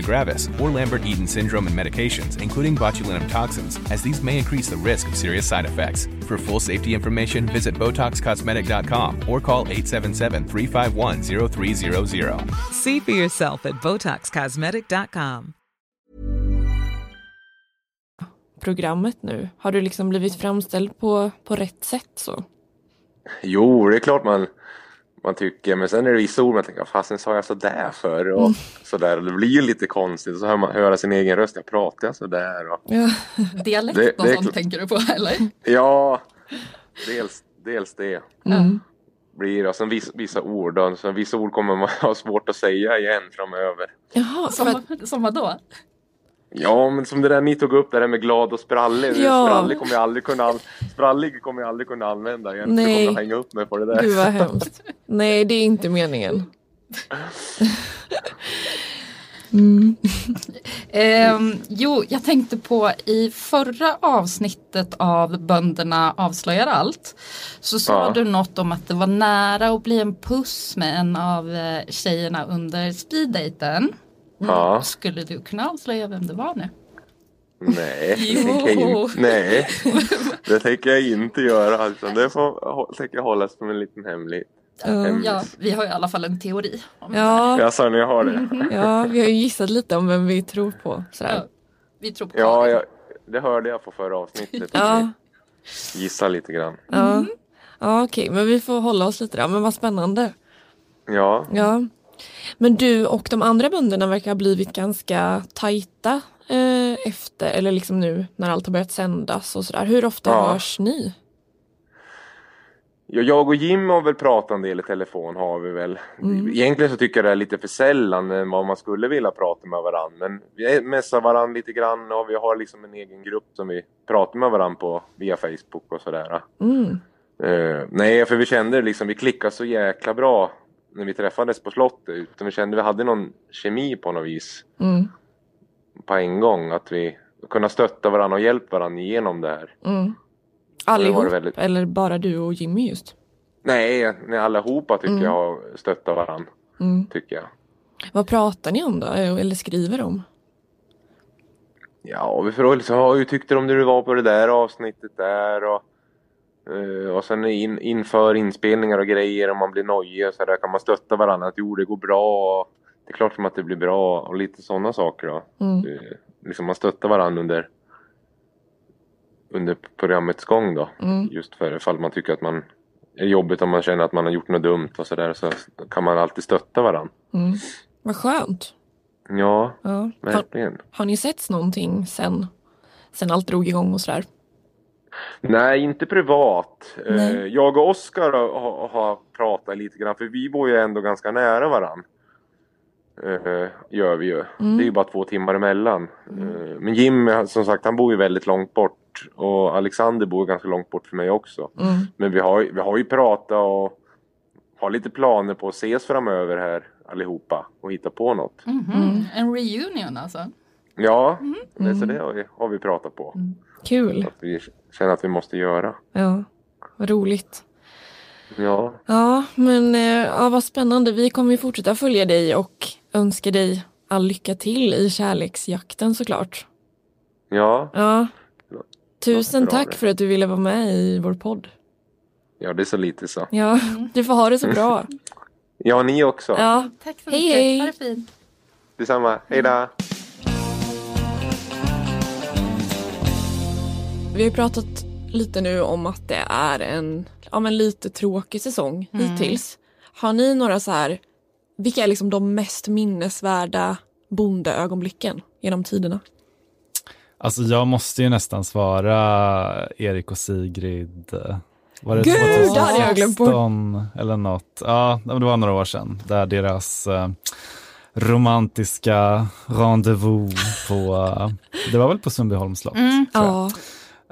gravis, 0.01 0.49
or 0.59 0.69
Lambert-Eaton 0.69 1.27
syndrome 1.27 1.67
and 1.67 1.75
medications, 1.75 2.41
including 2.41 2.75
botulinum 2.75 3.29
toxins, 3.29 3.79
as 3.91 4.01
these 4.01 4.23
may 4.23 4.37
increase 4.37 4.69
the 4.69 4.77
risk 4.77 5.07
of 5.07 5.15
serious 5.15 5.47
side 5.47 5.65
effects. 5.65 6.07
For 6.27 6.37
full 6.37 6.59
safety 6.59 6.93
information, 6.93 7.45
visit 7.45 7.75
BotoxCosmetic.com 7.75 9.19
or 9.27 9.41
call 9.41 9.65
877-351-0300. 9.65 12.51
See 12.71 12.99
for 12.99 13.11
yourself 13.11 13.65
at 13.65 13.75
BotoxCosmetic.com. 13.81 15.53
Programmet 18.61 19.23
nu, 19.23 19.49
har 19.57 19.71
du 19.71 19.81
liksom 19.81 20.09
blivit 20.09 20.35
framställd 20.35 20.99
på, 20.99 21.31
på 21.43 21.55
rätt 21.55 21.83
sätt 21.83 22.09
så? 22.15 22.43
Jo, 23.41 23.89
det 23.89 23.95
är 23.95 23.99
klart 23.99 24.23
man, 24.23 24.47
man 25.23 25.35
tycker, 25.35 25.75
men 25.75 25.89
sen 25.89 26.07
är 26.07 26.11
det 26.11 26.17
vissa 26.17 26.43
ord 26.43 26.55
man 26.55 26.63
tänker, 26.63 26.85
fasen 26.85 27.17
sa 27.17 27.35
jag 27.35 27.45
sådär 27.45 27.89
för? 27.93 28.31
Och 28.31 28.41
Mm. 28.41 28.53
sådär. 28.83 29.17
Det 29.17 29.31
blir 29.31 29.47
ju 29.47 29.61
lite 29.61 29.87
konstigt, 29.87 30.39
så 30.39 30.45
hör 30.47 30.57
man 30.57 30.71
höra 30.71 30.97
sin 30.97 31.11
egen 31.11 31.35
röst, 31.35 31.55
jag 31.55 31.65
pratar 31.65 32.07
jag 32.07 32.15
sådär? 32.15 32.71
Och, 32.71 32.81
Ja. 32.85 33.09
Dialekt 33.65 33.97
Det- 33.97 34.11
och 34.17 34.25
det 34.25 34.33
sånt 34.33 34.53
tänker 34.53 34.79
du 34.79 34.87
på 34.87 34.95
eller? 35.15 35.33
ja, 35.63 36.21
dels, 37.07 37.43
dels 37.65 37.93
det. 37.93 38.21
Mm. 38.45 38.79
Blir 39.37 39.63
det. 39.63 39.69
Och 39.69 39.75
sen 39.75 39.89
vissa, 39.89 40.11
vissa 40.15 40.41
ord, 40.41 40.77
och 40.77 40.99
sen 40.99 41.15
vissa 41.15 41.37
ord 41.37 41.51
kommer 41.51 41.75
man 41.75 41.89
ha 42.01 42.15
svårt 42.15 42.49
att 42.49 42.55
säga 42.55 42.97
igen 42.99 43.21
framöver. 43.31 43.85
Jaha, 44.13 44.49
Som, 44.51 44.67
att, 44.67 45.09
som 45.09 45.21
vadå? 45.21 45.59
Ja, 46.53 46.89
men 46.89 47.05
som 47.05 47.21
det 47.21 47.29
där 47.29 47.41
ni 47.41 47.55
tog 47.55 47.73
upp, 47.73 47.91
det 47.91 47.99
där 47.99 48.07
med 48.07 48.21
glad 48.21 48.53
och 48.53 48.59
sprallig. 48.59 49.13
Ja. 49.17 49.45
Sprallig 49.47 49.79
kommer 49.79 49.93
jag 49.93 50.01
aldrig 50.01 50.23
kunna, 50.23 50.53
sprallig 50.93 51.41
kommer 51.41 51.61
jag 51.61 51.69
aldrig 51.69 51.87
kunna 51.87 52.05
använda 52.05 52.55
igen. 52.55 52.75
Nej. 52.75 52.85
Jag 52.91 52.97
kommer 53.07 53.09
att 53.19 53.25
hänga 53.25 53.35
upp 53.35 53.53
mig 53.53 53.65
på 53.65 53.77
det 53.77 53.85
där. 53.85 54.01
gud 54.01 54.15
vad 54.17 54.25
hemskt. 54.27 54.81
Nej, 55.05 55.45
det 55.45 55.53
är 55.53 55.63
inte 55.63 55.89
meningen. 55.89 56.43
Mm. 59.53 59.95
Ehm, 60.93 61.55
jo, 61.67 62.03
jag 62.09 62.23
tänkte 62.25 62.57
på 62.57 62.91
i 63.05 63.31
förra 63.31 63.97
avsnittet 63.99 64.93
av 64.97 65.39
Bönderna 65.39 66.13
avslöjar 66.17 66.67
allt. 66.67 67.15
Så 67.59 67.79
sa 67.79 67.93
Ja. 68.05 68.11
du 68.13 68.23
något 68.23 68.59
om 68.59 68.71
att 68.71 68.87
det 68.87 68.93
var 68.93 69.07
nära 69.07 69.69
att 69.69 69.83
bli 69.83 69.99
en 69.99 70.15
puss 70.15 70.77
med 70.77 70.99
en 70.99 71.15
av 71.15 71.51
eh, 71.55 71.81
tjejerna 71.87 72.45
under 72.45 72.91
speeddaten. 72.91 73.93
Ja. 74.47 74.81
Skulle 74.81 75.21
du 75.23 75.41
kunna 75.41 75.69
avslöja 75.69 76.07
vem 76.07 76.27
det 76.27 76.33
var 76.33 76.55
nu? 76.55 76.69
Nej, 77.59 78.15
det 78.35 78.43
tänker 78.43 78.79
jag 78.89 79.01
inte, 79.03 79.21
nej, 79.21 79.67
det 80.47 80.59
tänker 80.59 80.89
jag 80.89 81.01
inte 81.01 81.41
göra. 81.41 81.87
Utan 81.87 82.15
det 82.15 82.29
får, 82.29 82.93
tänker 82.97 83.15
jag 83.17 83.23
hålla 83.23 83.47
som 83.47 83.69
en 83.69 83.79
liten 83.79 84.05
hemlig. 84.05 84.43
Hemlis. 84.83 85.25
Ja, 85.25 85.43
vi 85.57 85.71
har 85.71 85.85
i 85.85 85.87
alla 85.87 86.07
fall 86.07 86.23
en 86.23 86.39
teori. 86.39 86.81
Om 86.99 87.13
Ja, 87.13 87.59
Jag 87.59 87.73
sa 87.73 87.89
ni 87.89 88.01
har 88.01 88.23
det? 88.23 88.47
ja, 88.75 89.03
vi 89.09 89.19
har 89.19 89.27
ju 89.27 89.33
gissat 89.33 89.69
lite 89.69 89.95
om 89.97 90.07
vem 90.07 90.27
vi 90.27 90.41
tror 90.41 90.73
på. 90.83 91.03
Sådär. 91.11 91.35
Ja, 91.35 91.45
vi 91.99 92.11
tror 92.11 92.27
på 92.27 92.39
Ja, 92.39 92.67
jag, 92.69 92.81
det 93.25 93.39
hörde 93.39 93.69
jag 93.69 93.83
på 93.83 93.91
förra 93.91 94.17
avsnittet. 94.17 94.69
Ja, 94.73 95.09
Gissa 95.95 96.27
lite 96.27 96.53
grann. 96.53 96.77
ja. 96.91 97.25
ja 97.79 98.03
okej, 98.03 98.29
men 98.29 98.45
vi 98.47 98.59
får 98.61 98.79
hålla 98.81 99.05
oss 99.07 99.21
lite 99.21 99.37
där. 99.37 99.47
Men 99.47 99.61
vad 99.61 99.73
spännande. 99.73 100.33
Ja, 101.07 101.45
Ja. 101.53 101.81
Men 102.57 102.75
du 102.75 103.05
och 103.07 103.27
de 103.29 103.41
andra 103.41 103.69
bönderna 103.69 104.07
verkar 104.07 104.31
ha 104.31 104.35
blivit 104.35 104.73
ganska 104.73 105.43
tajta 105.53 106.21
eh, 106.49 107.07
efter, 107.07 107.51
eller 107.51 107.71
liksom 107.71 107.99
nu 107.99 108.25
när 108.35 108.49
allt 108.49 108.65
har 108.67 108.73
börjat 108.73 108.91
sändas 108.91 109.55
och 109.55 109.65
sådär. 109.65 109.85
Hur 109.85 110.05
ofta 110.05 110.29
Ja. 110.29 110.51
hörs 110.53 110.79
ni? 110.79 111.13
Ja, 113.13 113.21
jag 113.21 113.47
och 113.47 113.55
Jim 113.55 113.89
har 113.89 114.01
väl 114.01 114.13
pratat 114.15 114.51
en 114.55 114.61
del 114.61 114.79
i 114.79 114.83
telefon 114.83 115.35
har 115.35 115.59
vi 115.59 115.71
väl. 115.71 115.99
Mm. 116.21 116.49
Egentligen 116.49 116.91
så 116.91 116.97
tycker 116.97 117.17
jag 117.19 117.25
det 117.25 117.31
är 117.31 117.35
lite 117.35 117.57
för 117.57 117.67
sällan 117.67 118.31
än 118.31 118.49
vad 118.49 118.65
man 118.65 118.75
skulle 118.77 119.07
vilja 119.07 119.31
prata 119.31 119.67
med 119.67 119.81
varandra. 119.81 120.17
Men 120.19 120.41
vi 120.55 120.81
messar 120.81 121.21
varandra 121.21 121.53
lite 121.53 121.71
grann 121.73 122.11
och 122.11 122.29
vi 122.29 122.35
har 122.35 122.55
liksom 122.55 122.83
en 122.83 122.93
egen 122.93 123.23
grupp 123.23 123.43
som 123.53 123.67
vi 123.67 123.81
pratar 124.07 124.39
med 124.39 124.51
varandra 124.51 124.79
på 124.79 125.03
via 125.15 125.37
Facebook 125.37 125.85
och 125.91 126.01
sådär. 126.01 126.41
Mm. 126.61 126.99
Eh, 127.43 127.87
nej, 127.91 128.25
för 128.25 128.35
vi 128.35 128.45
kände 128.45 128.81
liksom, 128.81 129.07
vi 129.07 129.15
klickade 129.15 129.51
så 129.51 129.65
jäkla 129.65 130.13
bra 130.13 130.51
när 130.91 131.05
vi 131.05 131.13
träffades 131.13 131.63
på 131.63 131.71
slottet. 131.71 132.15
Utan 132.15 132.45
vi 132.45 132.51
kände 132.51 132.77
vi 132.77 132.83
hade 132.83 133.03
någon 133.03 133.33
kemi 133.49 133.95
på 133.95 134.11
något 134.11 134.25
vis 134.25 134.65
Mm. 134.79 135.07
på 136.05 136.13
en 136.13 136.39
gång. 136.39 136.71
Att 136.71 136.91
vi 136.91 137.17
kunde 137.49 137.69
stötta 137.69 138.09
varandra 138.09 138.35
och 138.35 138.41
hjälpa 138.41 138.79
varandra 138.79 139.01
igenom 139.01 139.41
det 139.41 139.47
här. 139.49 139.75
Mm. 139.85 140.05
det 140.85 140.91
Allihop? 140.91 141.31
väldigt- 141.33 141.57
Eller 141.57 141.85
bara 141.85 142.17
du 142.17 142.37
och 142.37 142.53
Jimmy 142.53 142.89
just? 142.89 143.15
Nej, 143.63 144.13
allihopa 144.39 144.97
tycker 144.97 145.11
Mm. 145.13 145.23
jag 145.23 145.31
har 145.31 145.59
stöttat 145.75 146.15
varandra. 146.15 146.49
Mm. 146.79 147.05
Tycker 147.05 147.35
jag. 147.35 147.45
Vad 148.13 148.27
pratar 148.27 148.71
ni 148.71 148.83
om 148.83 148.99
då? 148.99 149.07
Eller 149.07 149.55
skriver 149.55 150.01
om? 150.01 150.21
Ja, 152.01 152.41
vi 152.41 152.51
frågade 152.51 152.75
liksom, 152.77 152.95
"Ja, 152.97 153.13
hur 153.13 153.25
tyckte 153.25 153.53
du 153.53 153.57
om 153.57 153.67
det 153.67 153.75
du 153.75 153.83
var 153.83 154.01
på 154.01 154.13
det 154.13 154.21
där 154.21 154.47
avsnittet 154.47 155.17
där? 155.17 155.63
Och, 155.63 155.75
eh, 155.75 155.81
och 157.15 157.23
sen 157.23 157.45
in, 157.45 157.79
inför 157.79 158.35
inspelningar 158.35 158.97
och 158.97 159.07
grejer 159.07 159.49
om 159.49 159.57
man 159.57 159.71
blir 159.71 159.83
nojig 159.83 160.27
och 160.27 160.33
så 160.33 160.45
där 160.45 160.57
kan 160.57 160.71
man 160.71 160.79
stötta 160.79 161.15
varandra. 161.15 161.47
Att 161.47 161.53
jo, 161.57 161.75
det 161.75 161.85
går 161.85 161.97
bra. 161.97 162.65
Det 163.05 163.11
är 163.11 163.13
klart 163.13 163.35
som 163.35 163.45
att 163.45 163.55
det 163.55 163.63
blir 163.63 163.75
bra 163.75 164.21
och 164.21 164.35
lite 164.35 164.61
sådana 164.61 164.93
saker 164.93 165.27
då. 165.27 165.43
Mm. 165.59 165.77
Eh, 165.87 166.01
liksom 166.45 166.65
man 166.65 166.75
stöttar 166.75 167.09
varandra 167.09 167.41
under 167.41 167.69
under 169.49 169.77
programmets 169.97 170.45
gång 170.45 170.75
då. 170.75 170.89
Mm. 171.01 171.27
Just 171.31 171.55
för 171.55 171.75
ifall 171.75 171.99
man 171.99 172.11
tycker 172.11 172.33
att 172.33 172.41
man 172.41 172.63
är 173.15 173.25
jobbigt 173.25 173.61
om 173.61 173.69
man 173.69 173.81
känner 173.81 174.03
att 174.03 174.11
man 174.11 174.25
har 174.25 174.31
gjort 174.31 174.47
något 174.47 174.63
dumt 174.63 174.89
och 174.97 175.07
sådär 175.07 175.33
så 175.33 175.51
kan 175.89 176.03
man 176.03 176.17
alltid 176.17 176.43
stötta 176.43 176.81
varandra. 176.81 177.13
Mm. 177.33 177.53
Vad 178.01 178.15
skönt. 178.15 178.73
Ja, 179.29 179.73
Ja. 179.81 179.89
Har, 179.89 180.11
verkligen. 180.31 180.77
har 180.91 181.05
ni 181.05 181.17
setts 181.17 181.49
någonting 181.49 182.05
sen, 182.05 182.47
sen 183.11 183.31
allt 183.31 183.47
drog 183.47 183.67
igång 183.67 183.93
och 183.93 184.01
sådär? 184.01 184.25
Nej, 185.41 185.79
inte 185.79 186.05
privat. 186.05 186.97
Nej. 187.09 187.35
Eh, 187.35 187.45
Jag 187.45 187.77
och 187.77 187.89
Oskar 187.89 188.31
har, 188.31 188.87
har, 188.87 189.17
pratat 189.37 189.77
lite 189.77 189.97
grann 189.97 190.15
för 190.15 190.25
vi 190.25 190.49
bor 190.49 190.69
ju 190.69 190.77
ändå 190.77 191.01
ganska 191.01 191.31
nära 191.31 191.69
varann. 191.69 192.03
Eh, 193.23 193.67
gör 193.89 194.15
vi 194.15 194.25
ju. 194.25 194.43
Mm. 194.59 194.77
Det 194.77 194.83
är 194.83 194.85
ju 194.85 194.91
bara 194.91 195.05
två 195.05 195.23
timmar 195.23 195.55
emellan. 195.55 196.07
Eh, 196.27 196.79
men 196.79 196.93
Jim, 196.93 197.29
som 197.47 197.65
sagt, 197.65 197.85
han 197.85 197.95
bor 197.95 198.11
ju 198.13 198.17
väldigt 198.17 198.47
långt 198.47 198.73
bort. 198.73 198.97
Och 199.35 199.77
Alexander 199.77 200.25
bor 200.25 200.45
ganska 200.45 200.67
långt 200.67 200.89
bort 200.89 201.07
för 201.07 201.15
mig 201.15 201.29
också. 201.29 201.69
Mm. 201.79 201.93
Men 202.17 202.31
vi 202.31 202.39
har, 202.39 202.59
vi 202.59 202.79
har 202.81 202.97
ju 202.97 203.03
pratat 203.03 203.57
och 203.57 203.99
har 204.79 204.89
lite 204.89 205.09
planer 205.09 205.53
på 205.53 205.67
att 205.67 205.75
ses 205.75 206.05
framöver 206.05 206.57
här 206.57 206.83
allihopa 207.05 207.67
och 207.81 207.91
hitta 207.93 208.09
på 208.09 208.33
något. 208.33 208.65
Mhm. 208.65 209.25
En 209.35 209.53
reunion 209.55 210.17
alltså? 210.17 210.39
Ja, 210.95 211.37
det, 211.75 211.95
så 211.95 212.03
Mm. 212.03 212.07
det 212.07 212.23
har 212.23 212.33
vi, 212.33 212.43
har 212.57 212.67
vi 212.67 212.79
pratat 212.79 213.15
på. 213.15 213.33
Kul. 213.83 214.25
Att 214.27 214.43
vi 214.43 214.59
känner 214.91 215.11
att 215.13 215.23
vi 215.23 215.27
måste 215.27 215.57
göra. 215.57 215.95
Ja, 216.11 216.43
vad 216.97 217.09
roligt. 217.09 217.63
Ja, 218.57 218.93
Ja, 219.05 219.43
men 219.55 219.95
eh, 219.95 220.01
ja, 220.25 220.49
vad 220.49 220.63
spännande. 220.63 221.11
Vi 221.11 221.29
kommer 221.29 221.51
ju 221.51 221.57
fortsätta 221.57 221.95
följa 221.95 222.25
dig 222.25 222.55
och 222.55 222.87
önska 223.13 223.51
dig 223.51 223.85
all 224.07 224.23
lycka 224.27 224.55
till 224.55 224.93
i 224.93 225.09
kärleksjakten 225.09 226.15
såklart. 226.15 226.65
ja, 227.49 227.89
Ja. 227.93 228.27
Tusen 229.25 229.67
tack 229.67 229.91
det. 229.91 229.95
för 229.97 230.07
att 230.07 230.17
du 230.17 230.27
ville 230.27 230.45
vara 230.45 230.59
med 230.59 230.93
i 230.95 231.19
vår 231.19 231.33
podd. 231.33 231.67
ja 232.59 232.73
det 232.73 232.83
är 232.83 232.85
så 232.85 232.97
lite 232.97 233.27
så. 233.27 233.47
Ja, 233.51 233.79
du 234.13 234.23
får 234.23 234.33
ha 234.33 234.49
det 234.49 234.59
så 234.59 234.67
bra. 234.67 235.05
Ja, 235.77 236.03
ni 236.03 236.23
också. 236.23 236.55
Ja, 236.57 236.89
Tack 237.03 237.19
så 237.23 237.29
hej 237.29 237.39
mycket. 237.41 237.55
hej. 237.57 237.79
Ha 237.79 237.85
det 237.87 237.93
fint. 237.93 238.31
Detsamma. 238.97 239.39
Hej 239.47 239.61
då! 239.61 239.87
Vi 244.35 244.43
har 244.43 244.51
pratat 244.51 245.05
lite 245.29 245.61
nu 245.61 245.81
om 245.81 246.05
att 246.05 246.27
det 246.27 246.43
är 246.49 246.79
en 246.79 247.25
ja, 247.51 247.59
men 247.59 247.77
lite 247.77 248.09
tråkig 248.09 248.61
säsong 248.61 249.09
Mm. 249.13 249.25
hittills. 249.31 249.77
Har 250.15 250.33
ni 250.33 250.55
några 250.55 250.79
så 250.79 250.91
här, 250.91 251.19
vilka 251.77 252.03
är 252.03 252.07
liksom 252.07 252.29
de 252.29 252.55
mest 252.55 252.87
minnesvärda 252.87 253.97
bondeögonblicken 254.29 255.41
genom 255.61 255.83
tiderna? 255.83 256.19
Alltså 257.37 257.61
jag 257.61 257.87
måste 257.87 258.23
ju 258.23 258.29
nästan 258.29 258.63
svara 258.63 259.89
Erik 259.97 260.31
och 260.31 260.37
Sigrid. 260.37 261.25
Var 262.01 262.15
det 262.15 262.23
Gud, 262.23 262.33
det 262.73 262.79
hade 262.79 262.99
jag 262.99 263.15
glömt 263.15 263.37
bort. 263.37 263.47
2016 263.47 264.05
eller 264.19 264.37
något? 264.37 264.81
Ja, 264.85 265.21
det 265.25 265.45
var 265.45 265.57
några 265.57 265.73
år 265.73 265.85
sedan. 265.85 266.21
Där 266.27 266.45
deras 266.45 267.07
eh, 267.07 267.29
romantiska 268.13 269.47
rendezvous 269.65 270.87
på, 270.87 270.93
eh, 271.39 271.49
det 271.91 271.97
var 271.97 272.07
väl 272.07 272.19
på 272.19 272.29
Sundbyholms 272.29 272.79
slott? 272.79 272.95
Mm. 272.95 273.25
tror 273.33 273.45
jag. 273.45 273.53
Ja. 273.53 273.69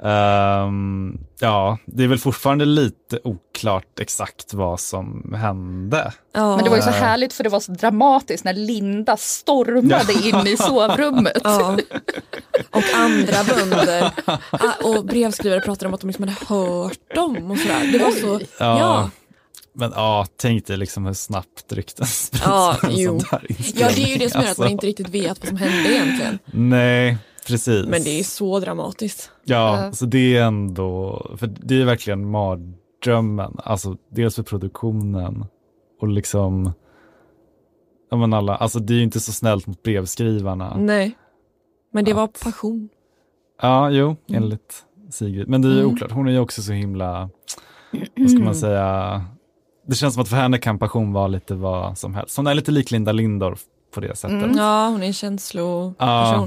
Ehm, 0.04 1.18
ja, 1.40 1.78
det 1.84 2.04
är 2.04 2.08
väl 2.08 2.18
fortfarande 2.18 2.64
lite 2.64 3.18
oklart 3.24 4.00
exakt 4.00 4.54
vad 4.54 4.80
som 4.80 5.34
hände. 5.36 6.12
Ja. 6.34 6.56
Men 6.56 6.64
det 6.64 6.70
var 6.70 6.76
ju 6.76 6.82
så 6.82 6.88
Eh, 6.88 6.94
härligt 6.94 7.32
för 7.32 7.44
det 7.44 7.50
var 7.50 7.60
så 7.60 7.72
dramatiskt 7.72 8.44
när 8.44 8.52
Linda 8.52 9.16
stormade 9.16 10.12
in 10.12 10.46
i 10.46 10.56
sovrummet. 10.56 11.40
Ja. 11.44 11.78
Och 12.70 12.82
andra 12.96 13.44
bönder 13.56 14.12
ah, 14.50 14.72
och 14.84 15.04
brevskrivare 15.04 15.60
pratade 15.60 15.88
om 15.88 15.94
att 15.94 16.00
de 16.00 16.06
liksom 16.06 16.28
hade 16.28 16.54
hört 16.54 17.14
dem 17.14 17.50
och 17.50 17.58
sådär. 17.58 17.92
Det 17.92 17.98
var 17.98 18.10
så, 18.10 18.40
Ja. 18.58 18.78
ja. 18.78 19.10
Men 19.72 19.92
ja, 19.94 20.26
tänk 20.36 20.66
dig 20.66 20.76
liksom 20.76 21.06
hur 21.06 21.14
snabbt 21.14 21.72
rykten 21.72 22.06
sprids. 22.06 22.44
Ja, 22.44 22.76
jo. 22.90 23.20
ja, 23.74 23.88
det 23.94 24.02
är 24.02 24.06
ju 24.06 24.16
det 24.18 24.30
som 24.30 24.40
gör 24.40 24.44
att 24.44 24.48
Alltså, 24.48 24.62
man 24.62 24.70
inte 24.70 24.86
riktigt 24.86 25.08
vet 25.08 25.40
vad 25.40 25.48
som 25.48 25.56
hände 25.56 25.94
egentligen. 25.94 26.38
Nej, 26.44 27.16
precis. 27.50 27.86
Men 27.86 28.02
det 28.02 28.20
är 28.20 28.24
så 28.24 28.60
dramatiskt. 28.60 29.30
Ja, 29.44 29.84
Ja. 29.84 29.92
så 29.92 30.06
det 30.06 30.36
är 30.36 30.42
ändå, 30.42 31.26
för 31.36 31.46
det 31.46 31.80
är 31.80 31.84
verkligen 31.84 32.30
mardrömmen. 32.30 33.56
Alltså 33.64 33.96
dels 34.10 34.36
för 34.36 34.42
produktionen 34.42 35.44
och 36.00 36.08
liksom, 36.08 36.72
ja 38.10 38.16
men 38.16 38.32
alla, 38.32 38.56
alltså 38.56 38.78
det 38.78 38.92
är 38.92 38.96
ju 38.96 39.02
inte 39.02 39.20
så 39.20 39.32
snällt 39.32 39.66
mot 39.66 39.82
brevskrivarna. 39.82 40.76
Nej. 40.78 41.16
Men 41.92 42.04
det 42.04 42.12
var 42.12 42.26
passion. 42.26 42.88
Ja, 43.62 43.90
jo, 43.90 44.16
enligt 44.32 44.84
Sigrid. 45.10 45.48
Men 45.48 45.62
det 45.62 45.68
är 45.68 45.72
ju 45.72 45.80
Mm. 45.80 45.92
oklart, 45.92 46.10
hon 46.12 46.28
är 46.28 46.32
ju 46.32 46.38
också 46.38 46.62
så 46.62 46.72
himla, 46.72 47.30
vad 48.16 48.30
ska 48.30 48.38
man 48.40 48.54
säga, 48.54 49.24
det 49.86 49.94
känns 49.94 50.14
som 50.14 50.22
att 50.22 50.28
för 50.28 50.36
henne 50.36 50.58
kan 50.58 50.78
passion 50.78 51.12
vara 51.12 51.26
lite 51.26 51.54
vad 51.54 51.98
som 51.98 52.14
helst. 52.14 52.36
Hon 52.36 52.46
är 52.46 52.54
lite 52.54 52.70
lik 52.72 52.90
Linda 52.90 53.12
Lindorff 53.12 53.60
på 53.90 54.00
det 54.00 54.16
sättet. 54.16 54.42
Mm. 54.44 54.56
Ja, 54.56 54.88
hon 54.88 55.02
är 55.02 55.06
en 55.06 55.12
känsloperson. 55.12 55.96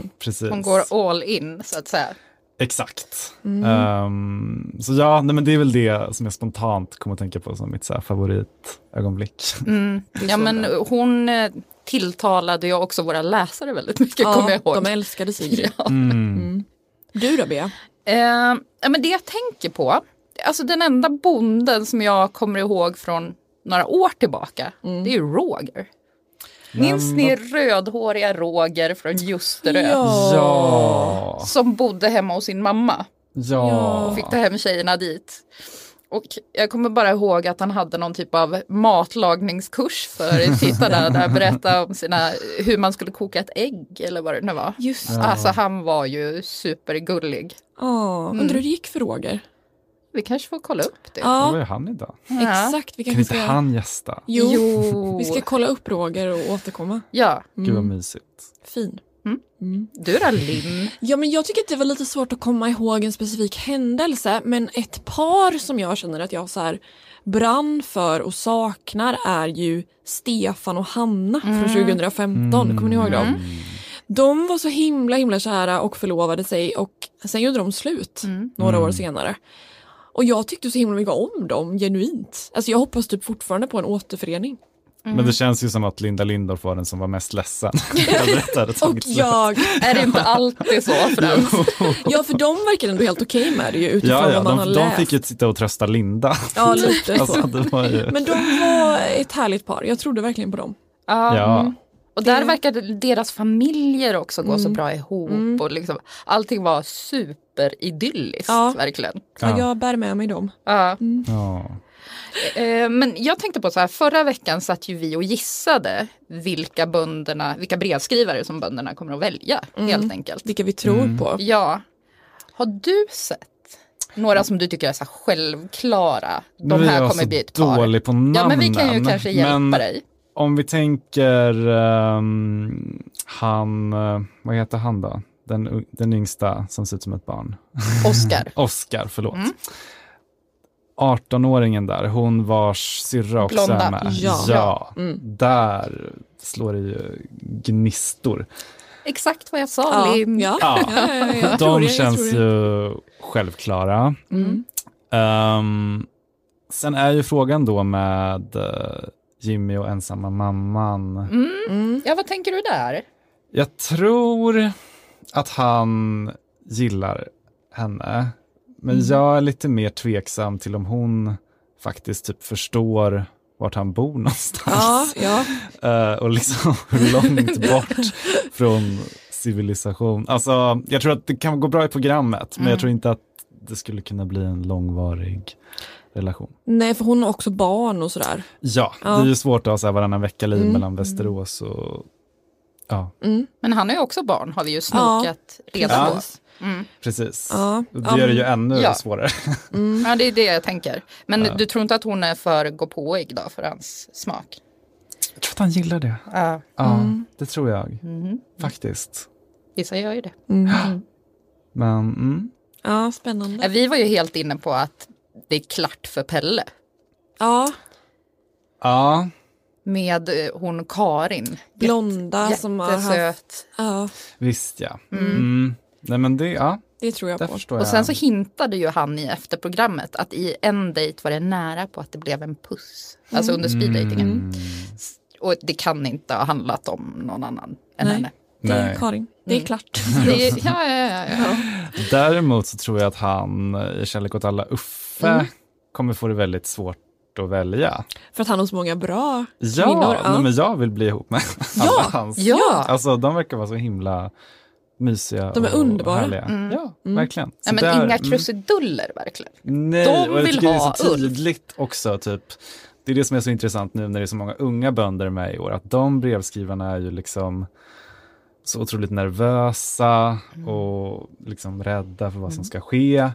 Ja, 0.04 0.10
precis. 0.20 0.50
Hon 0.50 0.62
går 0.62 1.10
all 1.10 1.24
in 1.24 1.62
så 1.66 1.80
att 1.80 1.88
säga. 1.88 2.08
Exakt. 2.60 3.34
Mm. 3.46 3.64
Ehm, 3.64 4.72
så 4.80 4.94
ja, 4.94 5.22
nej, 5.22 5.36
men 5.36 5.46
det 5.46 5.54
är 5.54 5.58
väl 5.58 5.72
det 5.72 6.16
som 6.16 6.26
jag 6.26 6.34
spontant 6.34 6.96
kommer 6.96 7.14
att 7.14 7.20
tänka 7.20 7.40
på 7.40 7.56
som 7.56 7.72
mitt 7.72 7.84
så 7.84 7.94
här, 7.94 8.02
favoritögonblick. 8.02 9.44
Mm. 9.68 10.02
Ja, 10.30 10.38
men 10.38 10.66
hon 10.90 11.30
eh, 11.30 11.52
tilltalade 11.86 12.68
ju 12.68 12.74
också 12.74 13.02
våra 13.04 13.22
läsare 13.22 13.74
väldigt 13.74 14.00
mycket, 14.00 14.26
kommer 14.26 14.50
jag 14.52 14.62
ihåg. 14.66 14.84
de 14.84 14.90
älskade 14.90 15.34
Sigrid. 15.34 15.72
Ja. 15.78 15.86
Mm. 15.86 16.64
Du 17.14 17.38
då 17.38 17.46
Bea? 17.46 17.72
Ja, 18.06 18.90
men 18.90 19.02
det 19.02 19.08
jag 19.08 19.22
tänker 19.26 19.70
på, 19.70 20.02
alltså 20.46 20.64
den 20.64 20.82
enda 20.82 21.10
bonden 21.10 21.86
som 21.86 22.02
jag 22.02 22.34
kommer 22.34 22.60
ihåg 22.60 22.98
från 22.98 23.34
några 23.66 23.86
år 23.88 24.12
tillbaka, 24.18 24.72
Mm. 24.84 25.04
det 25.04 25.10
är 25.10 25.14
ju 25.14 25.22
Roger. 25.22 25.86
Minns 26.74 27.04
Men 27.04 27.16
ni 27.16 27.36
rödhåriga 27.36 28.34
Roger 28.34 28.94
från 28.94 29.16
Ljusterö? 29.18 29.82
Ja. 30.34 31.44
Som 31.48 31.76
bodde 31.76 32.10
hemma 32.10 32.34
hos 32.34 32.46
sin 32.46 32.62
mamma. 32.62 33.06
Ja. 33.34 34.06
Och 34.06 34.16
fick 34.16 34.30
ta 34.30 34.36
hem 34.36 34.58
tjejerna 34.58 34.98
dit. 34.98 35.40
Och 36.10 36.24
jag 36.52 36.70
kommer 36.70 36.90
bara 36.90 37.10
ihåg 37.10 37.48
att 37.48 37.60
han 37.60 37.72
hade 37.72 37.98
någon 37.98 38.14
typ 38.14 38.36
av 38.36 38.62
matlagningskurs 38.70 40.08
för 40.18 40.60
tittarna 40.60 41.10
där 41.10 41.20
han 41.20 41.34
berättade 41.34 41.80
om 41.86 41.94
sina, 41.96 42.30
hur 42.66 42.78
man 42.78 42.94
skulle 42.94 43.12
koka 43.12 43.40
ett 43.40 43.50
ägg 43.56 44.02
eller 44.02 44.22
vad 44.22 44.34
det 44.34 44.42
nu 44.42 44.54
var. 44.54 44.74
Just 44.78 45.10
Ja. 45.10 45.24
Alltså 45.24 45.48
han 45.48 45.84
var 45.84 46.06
ju 46.06 46.42
supergullig. 46.42 47.56
Ja, 47.82 48.28
Mm. 48.30 48.40
undrar 48.42 48.56
hur 48.56 48.62
det 48.62 48.68
gick 48.68 48.88
för 48.88 49.00
Roger? 49.00 49.40
Vi 50.14 50.22
kanske 50.22 50.50
får 50.50 50.60
kolla 50.60 50.84
upp 50.84 51.04
det. 51.14 51.22
Det 51.22 51.28
var 51.28 51.52
Ja, 51.52 51.58
ju 51.58 51.64
han 51.64 51.88
idag. 51.88 52.16
exakt. 52.28 53.00
Vi 53.00 53.04
Kan 53.04 53.14
kanske 53.14 53.34
inte 53.34 53.44
ska... 53.44 53.54
han 53.54 53.74
gästa? 53.74 54.24
Jo, 54.28 54.50
Jo. 54.54 55.18
vi 55.18 55.26
ska 55.26 55.42
kolla 55.42 55.68
upp 55.68 55.88
Roger 55.90 56.28
och 56.28 56.54
återkomma. 56.54 57.02
Ja, 57.12 57.44
Gud 57.56 57.76
vad 57.76 57.84
mysigt. 57.84 58.26
Fin. 58.66 59.00
Mm. 59.26 59.40
Mm. 59.62 59.88
du 59.94 60.18
då 60.18 60.32
Linn? 60.32 60.88
Ja, 61.00 61.18
men 61.18 61.30
jag 61.32 61.46
tycker 61.46 61.62
att 61.62 61.68
det 61.68 61.76
var 61.76 61.86
lite 61.86 62.06
svårt 62.06 62.34
att 62.34 62.40
komma 62.40 62.70
ihåg 62.70 63.04
en 63.04 63.12
specifik 63.14 63.58
händelse, 63.58 64.42
men 64.46 64.70
ett 64.74 65.06
par 65.06 65.58
som 65.58 65.80
jag 65.80 65.98
känner 65.98 66.20
att 66.20 66.32
jag 66.34 66.50
så 66.50 66.60
här 66.60 66.80
brann 67.24 67.82
för 67.86 68.20
och 68.22 68.34
saknar 68.34 69.18
är 69.28 69.48
ju 69.48 69.84
Stefan 70.06 70.78
och 70.78 70.86
Hanna 70.86 71.42
från 71.42 71.70
2015. 71.70 72.78
Kommer 72.78 72.90
ni 72.90 72.96
ihåg 72.96 73.12
dem? 73.12 73.28
Mm. 73.28 73.40
De 74.08 74.48
var 74.48 74.58
så 74.58 74.68
himla 74.70 75.16
himla 75.16 75.40
kära 75.40 75.82
och 75.82 75.98
förlovade 75.98 76.44
sig 76.44 76.76
och 76.76 76.92
sen 77.26 77.42
gjorde 77.42 77.58
de 77.58 77.72
slut 77.72 78.22
några 78.58 78.80
år 78.80 78.92
senare. 78.92 79.36
Och 80.14 80.24
jag 80.24 80.48
tyckte 80.48 80.72
så 80.72 80.78
himla 80.80 80.96
mycket 80.96 81.14
om 81.14 81.48
dem, 81.48 81.78
genuint. 81.80 82.52
Alltså 82.56 82.72
jag 82.72 82.78
hoppas 82.78 83.08
typ 83.08 83.24
fortfarande 83.24 83.68
på 83.68 83.80
en 83.80 83.86
återförening. 83.86 84.58
Men 85.06 85.26
det 85.26 85.34
känns 85.34 85.64
ju 85.64 85.70
som 85.70 85.84
att 85.84 86.02
Linda 86.02 86.24
Lindorff 86.24 86.64
var 86.64 86.76
den 86.76 86.86
som 86.86 87.00
var 87.00 87.08
mest 87.08 87.34
ledsen. 87.34 87.72
Och 88.82 88.98
jag, 89.06 89.58
Är 89.82 89.94
det 89.94 90.04
inte 90.04 90.22
alltid 90.22 90.84
så 90.84 90.92
Frans? 90.92 91.52
ja 92.06 92.24
för 92.24 92.34
de 92.38 92.56
verkar 92.56 92.90
ändå 92.90 93.04
helt 93.04 93.22
okej 93.22 93.52
med 93.58 93.74
det 93.74 93.80
ju 93.80 93.90
utifrån 93.90 94.18
Ja, 94.20 94.30
ja 94.32 94.36
vad 94.36 94.44
man 94.44 94.58
har 94.58 94.66
de, 94.66 94.74
de 94.74 94.80
läst. 94.80 94.96
fick 94.96 95.14
ju 95.14 95.22
sitta 95.22 95.48
och 95.48 95.56
trösta 95.56 95.86
Linda. 95.86 96.38
Ja, 96.56 96.74
lite 96.74 97.14
alltså, 97.22 97.42
så. 97.42 97.48
det 97.48 97.70
var 97.72 97.84
ju... 97.84 98.10
Men 98.12 98.24
de 98.26 98.60
var 98.60 99.00
ett 99.16 99.32
härligt 99.32 99.66
par, 99.66 99.84
jag 99.84 100.00
trodde 100.00 100.22
verkligen 100.22 100.52
på 100.52 100.58
dem. 100.58 100.76
Ja. 101.08 101.38
Ja. 101.38 101.60
Mm. 101.60 101.74
Och 102.16 102.24
där 102.24 102.44
verkade 102.46 102.82
deras 102.82 103.32
familjer 103.32 104.16
också 104.16 104.44
gå 104.44 104.58
så 104.58 104.60
Mm. 104.66 104.74
bra 104.74 104.94
ihop 104.94 105.30
Mm. 105.30 105.62
och 105.62 105.72
liksom, 105.72 105.98
allting 106.26 106.64
var 106.64 106.82
superidylliskt 107.58 108.50
Ja. 108.50 108.74
verkligen. 108.78 109.14
Ja. 109.40 109.50
Ja. 109.50 109.60
Jag 109.60 109.78
bär 109.78 109.96
med 109.98 110.18
mig 110.18 110.28
dem. 110.28 110.52
Ja. 110.66 110.98
Ja. 111.28 111.66
Eh, 112.56 112.90
Men 112.90 113.14
jag 113.18 113.40
tänkte 113.40 113.62
på 113.62 113.72
så 113.72 113.80
här, 113.80 113.88
förra 113.88 114.24
veckan 114.24 114.62
satt 114.62 114.88
ju 114.90 114.96
vi 114.96 115.16
och 115.16 115.24
gissade 115.24 116.08
vilka 116.28 116.88
bönderna, 116.88 117.56
vilka 117.58 117.78
brevskrivare 117.78 118.44
som 118.46 118.60
bönderna 118.60 118.96
kommer 118.96 119.14
att 119.14 119.20
välja 119.20 119.62
Mm. 119.78 119.90
helt 119.90 120.12
enkelt. 120.12 120.46
Vilka 120.46 120.64
vi 120.64 120.74
tror 120.74 121.00
Mm. 121.04 121.18
på. 121.18 121.36
Ja. 121.40 121.82
Har 122.54 122.66
du 122.66 123.06
sett 123.10 123.40
några 124.16 124.44
som 124.44 124.58
du 124.58 124.68
tycker 124.68 124.90
är 124.90 124.94
så 124.94 125.06
självklara? 125.06 126.44
Nu 126.60 126.70
De 126.70 126.82
är 126.82 126.86
här 126.86 127.02
jag 127.02 127.12
kommer 127.12 127.24
så 127.24 127.30
bli 127.30 127.40
ett 127.40 127.54
par. 127.54 127.76
dålig 127.78 128.04
på 128.04 128.14
namnen. 128.14 128.36
Ja 128.36 128.48
men 128.48 128.60
vi 128.60 128.70
kan 128.70 128.94
ju 128.94 129.06
kanske 129.06 129.30
hjälpa 129.32 129.60
men 129.60 129.72
dig. 129.72 130.02
Om 130.36 130.56
vi 130.56 130.64
tänker 130.64 131.68
ehm, 131.68 133.04
han, 133.26 133.94
eh, 133.94 134.22
vad 134.42 134.56
heter 134.56 134.78
han 134.78 135.02
då? 135.02 135.22
Den, 135.44 135.86
den 135.92 136.14
yngsta 136.14 136.66
som 136.70 136.86
ser 136.86 136.98
ut 136.98 137.04
som 137.04 137.14
ett 137.14 137.26
barn. 137.26 137.56
Oscar. 138.06 138.52
Oscar, 138.56 139.08
förlåt. 139.10 139.36
Mm. 139.36 139.50
18-åringen 140.98 141.88
där, 141.88 142.08
hon 142.08 142.46
vars 142.46 143.00
syrra 143.02 143.44
också 143.44 143.56
Blonda. 143.66 143.82
är 143.86 143.92
med. 143.92 144.08
Ja. 144.14 144.40
ja. 144.48 144.94
Mm. 144.98 145.20
Där 145.22 146.12
slår 146.42 146.74
det 146.74 146.80
ju 146.80 147.22
gnistor. 147.42 148.46
Exakt 149.06 149.52
vad 149.52 149.62
jag 149.62 149.70
sa 149.70 150.06
Ja, 150.08 150.16
Linn. 150.16 150.40
ja. 150.40 150.58
Ja. 150.62 151.56
De 151.60 151.88
känns 151.88 152.32
det. 152.32 152.38
ju 152.38 152.92
självklara. 153.22 154.16
Mm. 154.32 154.64
Ehm, 155.12 156.06
sen 156.70 156.96
är 156.96 157.12
ju 157.12 157.24
frågan 157.24 157.66
då 157.66 157.84
med 157.84 158.56
eh, 158.56 159.10
Jimmy 159.42 159.78
och 159.78 159.90
ensamma 159.90 160.30
mamman. 160.30 161.18
Mm. 161.18 161.52
Mm. 161.70 162.02
Ja 162.06 162.16
vad 162.16 162.28
tänker 162.28 162.52
du 162.52 162.62
där? 162.62 163.02
Jag 163.52 163.78
tror 163.78 164.72
att 165.34 165.50
han 165.50 166.32
gillar 166.70 167.28
henne. 167.74 168.28
Men 168.82 168.96
Mm. 168.96 169.06
jag 169.08 169.38
är 169.38 169.42
lite 169.42 169.68
mer 169.70 169.90
tveksam 169.90 170.60
till 170.60 170.76
om 170.76 170.86
hon 170.86 171.36
faktiskt 171.84 172.26
typ 172.26 172.44
förstår 172.44 173.26
vart 173.60 173.76
han 173.76 173.94
bor 173.94 174.14
någonstans. 174.18 175.16
Ja, 175.16 175.24
ja. 175.24 175.46
Eh, 175.90 176.18
och 176.18 176.30
liksom 176.30 176.74
hur 176.90 177.14
långt 177.14 177.70
bort 177.72 178.14
från 178.54 178.82
civilisation. 179.32 180.26
Alltså, 180.28 180.82
jag 180.88 181.02
tror 181.02 181.12
att 181.12 181.28
det 181.28 181.36
kan 181.36 181.60
gå 181.60 181.68
bra 181.68 181.86
i 181.86 181.88
programmet, 181.88 182.56
men 182.58 182.62
Mm. 182.64 182.72
jag 182.72 182.80
tror 182.80 182.92
inte 182.92 183.12
att 183.12 183.20
det 183.68 183.76
skulle 183.76 184.02
kunna 184.02 184.26
bli 184.26 184.44
en 184.46 184.62
långvarig 184.64 185.56
relation. 186.16 186.52
Nej, 186.66 186.94
för 186.94 187.06
hon 187.06 187.24
har 187.24 187.30
också 187.30 187.50
barn 187.52 188.04
och 188.04 188.12
sådär. 188.12 188.44
Ja, 188.60 188.94
Ja. 189.04 189.10
det 189.18 189.22
är 189.24 189.26
ju 189.26 189.36
svårt 189.36 189.68
att 189.68 189.72
ha 189.72 189.78
så 189.78 189.88
här 189.88 189.92
varannan 189.92 190.22
vecka-liv 190.22 190.62
Mm. 190.62 190.74
mellan 190.74 190.96
Västerås 190.96 191.62
och 191.62 192.06
ja, 192.88 193.12
Mm. 193.24 193.48
Men 193.62 193.74
han 193.74 193.90
har 193.90 193.96
ju 193.96 194.02
också 194.02 194.24
barn 194.24 194.54
har 194.54 194.64
vi 194.64 194.72
ju 194.72 194.82
snokat 194.82 195.60
reda 195.74 195.94
Ja. 195.94 196.22
Mm. 196.66 196.86
precis. 197.04 197.50
Ja. 197.54 197.84
Det 197.92 198.20
gör 198.20 198.28
det 198.28 198.34
ju 198.34 198.42
ännu 198.42 198.76
Ja. 198.80 198.94
svårare. 198.94 199.28
Mm. 199.74 200.04
Ja 200.08 200.16
det 200.16 200.24
är 200.24 200.32
det 200.32 200.44
jag 200.44 200.64
tänker. 200.64 201.04
Men 201.26 201.46
Ja. 201.46 201.54
du 201.54 201.66
tror 201.66 201.82
inte 201.82 201.96
att 201.96 202.04
hon 202.04 202.24
är 202.24 202.36
för 202.36 202.70
gåpåig 202.70 203.36
då 203.36 203.42
för 203.50 203.64
hans 203.64 204.10
smak? 204.16 204.58
Jag 205.34 205.42
tror 205.42 205.52
att 205.54 205.60
han 205.60 205.70
gillar 205.70 206.00
det. 206.00 206.16
Ja. 206.34 206.62
Ja, 206.78 206.94
Mm. 206.94 207.26
det 207.38 207.46
tror 207.46 207.70
jag 207.70 208.04
Mhm. 208.04 208.40
faktiskt. 208.62 209.30
Vissa 209.76 209.98
gör 209.98 210.14
ju 210.14 210.22
det. 210.22 210.32
Mm. 210.50 211.02
Men 211.74 211.98
mm, 212.00 212.50
Ja, 212.84 213.12
spännande. 213.12 213.64
Ja, 213.64 213.70
Vi 213.70 213.88
var 213.88 213.96
ju 213.98 214.04
helt 214.06 214.36
inne 214.36 214.56
på 214.56 214.74
att 214.74 215.08
det 215.50 215.56
är 215.56 215.60
klart 215.60 216.08
för 216.08 216.24
Pelle. 216.24 216.64
Ja, 217.40 217.72
ja, 218.82 219.30
med 219.84 220.30
eh, 220.30 220.36
hon 220.54 220.86
Karin. 220.86 221.58
Blonda 221.80 222.50
Jätte- 222.50 222.62
som 222.62 222.80
har 222.80 222.92
jättesöt. 222.92 223.18
haft... 223.26 223.66
Ja, 223.78 224.10
Visst 224.38 224.80
ja. 224.80 225.00
Mm. 225.12 225.26
Mm. 225.26 225.76
Nej 226.02 226.18
men 226.18 226.38
det, 226.38 226.48
ja. 226.48 226.80
det 227.00 227.12
tror 227.12 227.32
jag 227.32 227.40
Där 227.40 227.48
på. 227.48 227.54
förstår 227.54 227.76
Och 227.76 227.82
jag. 227.82 227.88
sen 227.88 228.06
så 228.06 228.12
hintade 228.12 228.78
ju 228.78 228.88
han 228.88 229.20
i 229.20 229.24
efterprogrammet 229.26 230.16
att 230.16 230.34
i 230.34 230.56
en 230.62 230.94
dejt 230.94 231.20
var 231.24 231.32
det 231.32 231.40
nära 231.40 231.88
på 231.88 232.02
att 232.02 232.12
det 232.12 232.18
blev 232.18 232.44
en 232.44 232.56
puss. 232.56 233.18
Alltså 233.32 233.52
under 233.52 233.70
speeddatingen. 233.70 234.32
Mm. 234.32 234.52
Och 235.40 235.56
det 235.62 235.74
kan 235.74 236.06
inte 236.06 236.34
ha 236.34 236.44
handlat 236.44 236.88
om 236.88 237.22
någon 237.26 237.44
annan 237.44 237.76
än 237.98 238.08
Nej. 238.08 238.16
henne. 238.16 238.32
Det 238.62 238.72
är 238.74 238.86
Nej. 238.86 238.96
Karin. 239.00 239.28
Det 239.46 239.52
är 239.54 239.56
Mm. 239.56 239.66
klart. 239.66 240.02
Det 240.26 240.48
är, 240.48 240.66
ja, 240.66 240.84
ja, 240.90 241.08
ja, 241.10 241.26
ja. 241.38 241.56
Däremot 242.12 242.68
så 242.68 242.78
tror 242.78 243.00
jag 243.00 243.08
att 243.08 243.16
han, 243.16 243.76
i 244.02 244.06
Kärlek 244.06 244.36
åt 244.36 244.46
alla 244.46 244.66
Uffe, 244.66 245.28
Mm. 245.28 245.46
kommer 245.92 246.14
få 246.14 246.28
det 246.28 246.34
väldigt 246.34 246.66
svårt 246.66 246.98
att 247.40 247.50
välja. 247.50 248.04
För 248.34 248.42
att 248.42 248.48
han 248.48 248.60
har 248.60 248.66
så 248.66 248.76
många 248.76 248.96
bra 248.96 249.46
Ja, 249.60 249.84
kvinnor. 249.86 250.16
nej, 250.34 250.42
men 250.44 250.52
jag 250.54 250.76
vill 250.78 250.92
bli 250.92 251.06
ihop 251.08 251.30
med 251.30 251.42
Ja, 251.78 251.84
alla 251.84 252.10
hans. 252.20 252.38
ja. 252.38 252.84
Alltså 252.88 253.18
de 253.18 253.36
verkar 253.36 253.58
vara 253.58 253.68
så 253.68 253.74
himla 253.76 254.32
mysiga 255.00 255.52
De 255.52 255.66
är 255.66 255.74
och 255.74 255.80
underbara. 255.80 256.20
härliga. 256.20 256.42
Mm. 256.42 256.72
Ja, 256.72 256.94
Mm. 257.06 257.16
verkligen. 257.16 257.50
Så 257.52 257.56
ja 257.66 257.74
men 257.74 257.84
där- 257.84 257.94
inga 258.06 258.16
mm. 258.16 258.30
krusiduller 258.32 259.12
verkligen. 259.16 259.52
Nej, 259.62 260.06
De 260.06 260.12
och 260.30 260.38
jag 260.38 260.44
vill 260.44 260.54
tycker 260.56 260.68
det 260.68 260.74
är 260.74 260.80
ha 260.80 260.94
så 260.94 261.14
Ulf. 261.14 261.20
tydligt 261.22 261.74
också, 261.78 262.18
typ. 262.18 262.44
Det 263.06 263.12
är 263.12 263.16
det 263.16 263.24
som 263.24 263.38
är 263.38 263.42
så 263.42 263.50
intressant 263.50 263.94
nu 263.94 264.08
när 264.08 264.20
det 264.20 264.24
är 264.24 264.28
så 264.28 264.36
många 264.36 264.54
unga 264.54 264.92
bönder 264.92 265.30
med 265.30 265.56
i 265.56 265.60
år, 265.60 265.72
att 265.72 265.84
de 265.92 266.20
brevskrivarna 266.20 266.92
är 266.92 267.00
ju 267.00 267.12
liksom 267.12 267.66
så 268.66 268.82
otroligt 268.82 269.12
nervösa 269.12 270.38
Mm. 270.56 270.68
och 270.68 271.30
liksom 271.46 271.84
rädda 271.84 272.32
för 272.32 272.40
vad 272.40 272.54
som 272.54 272.64
ska 272.64 272.82
ske. 272.82 273.30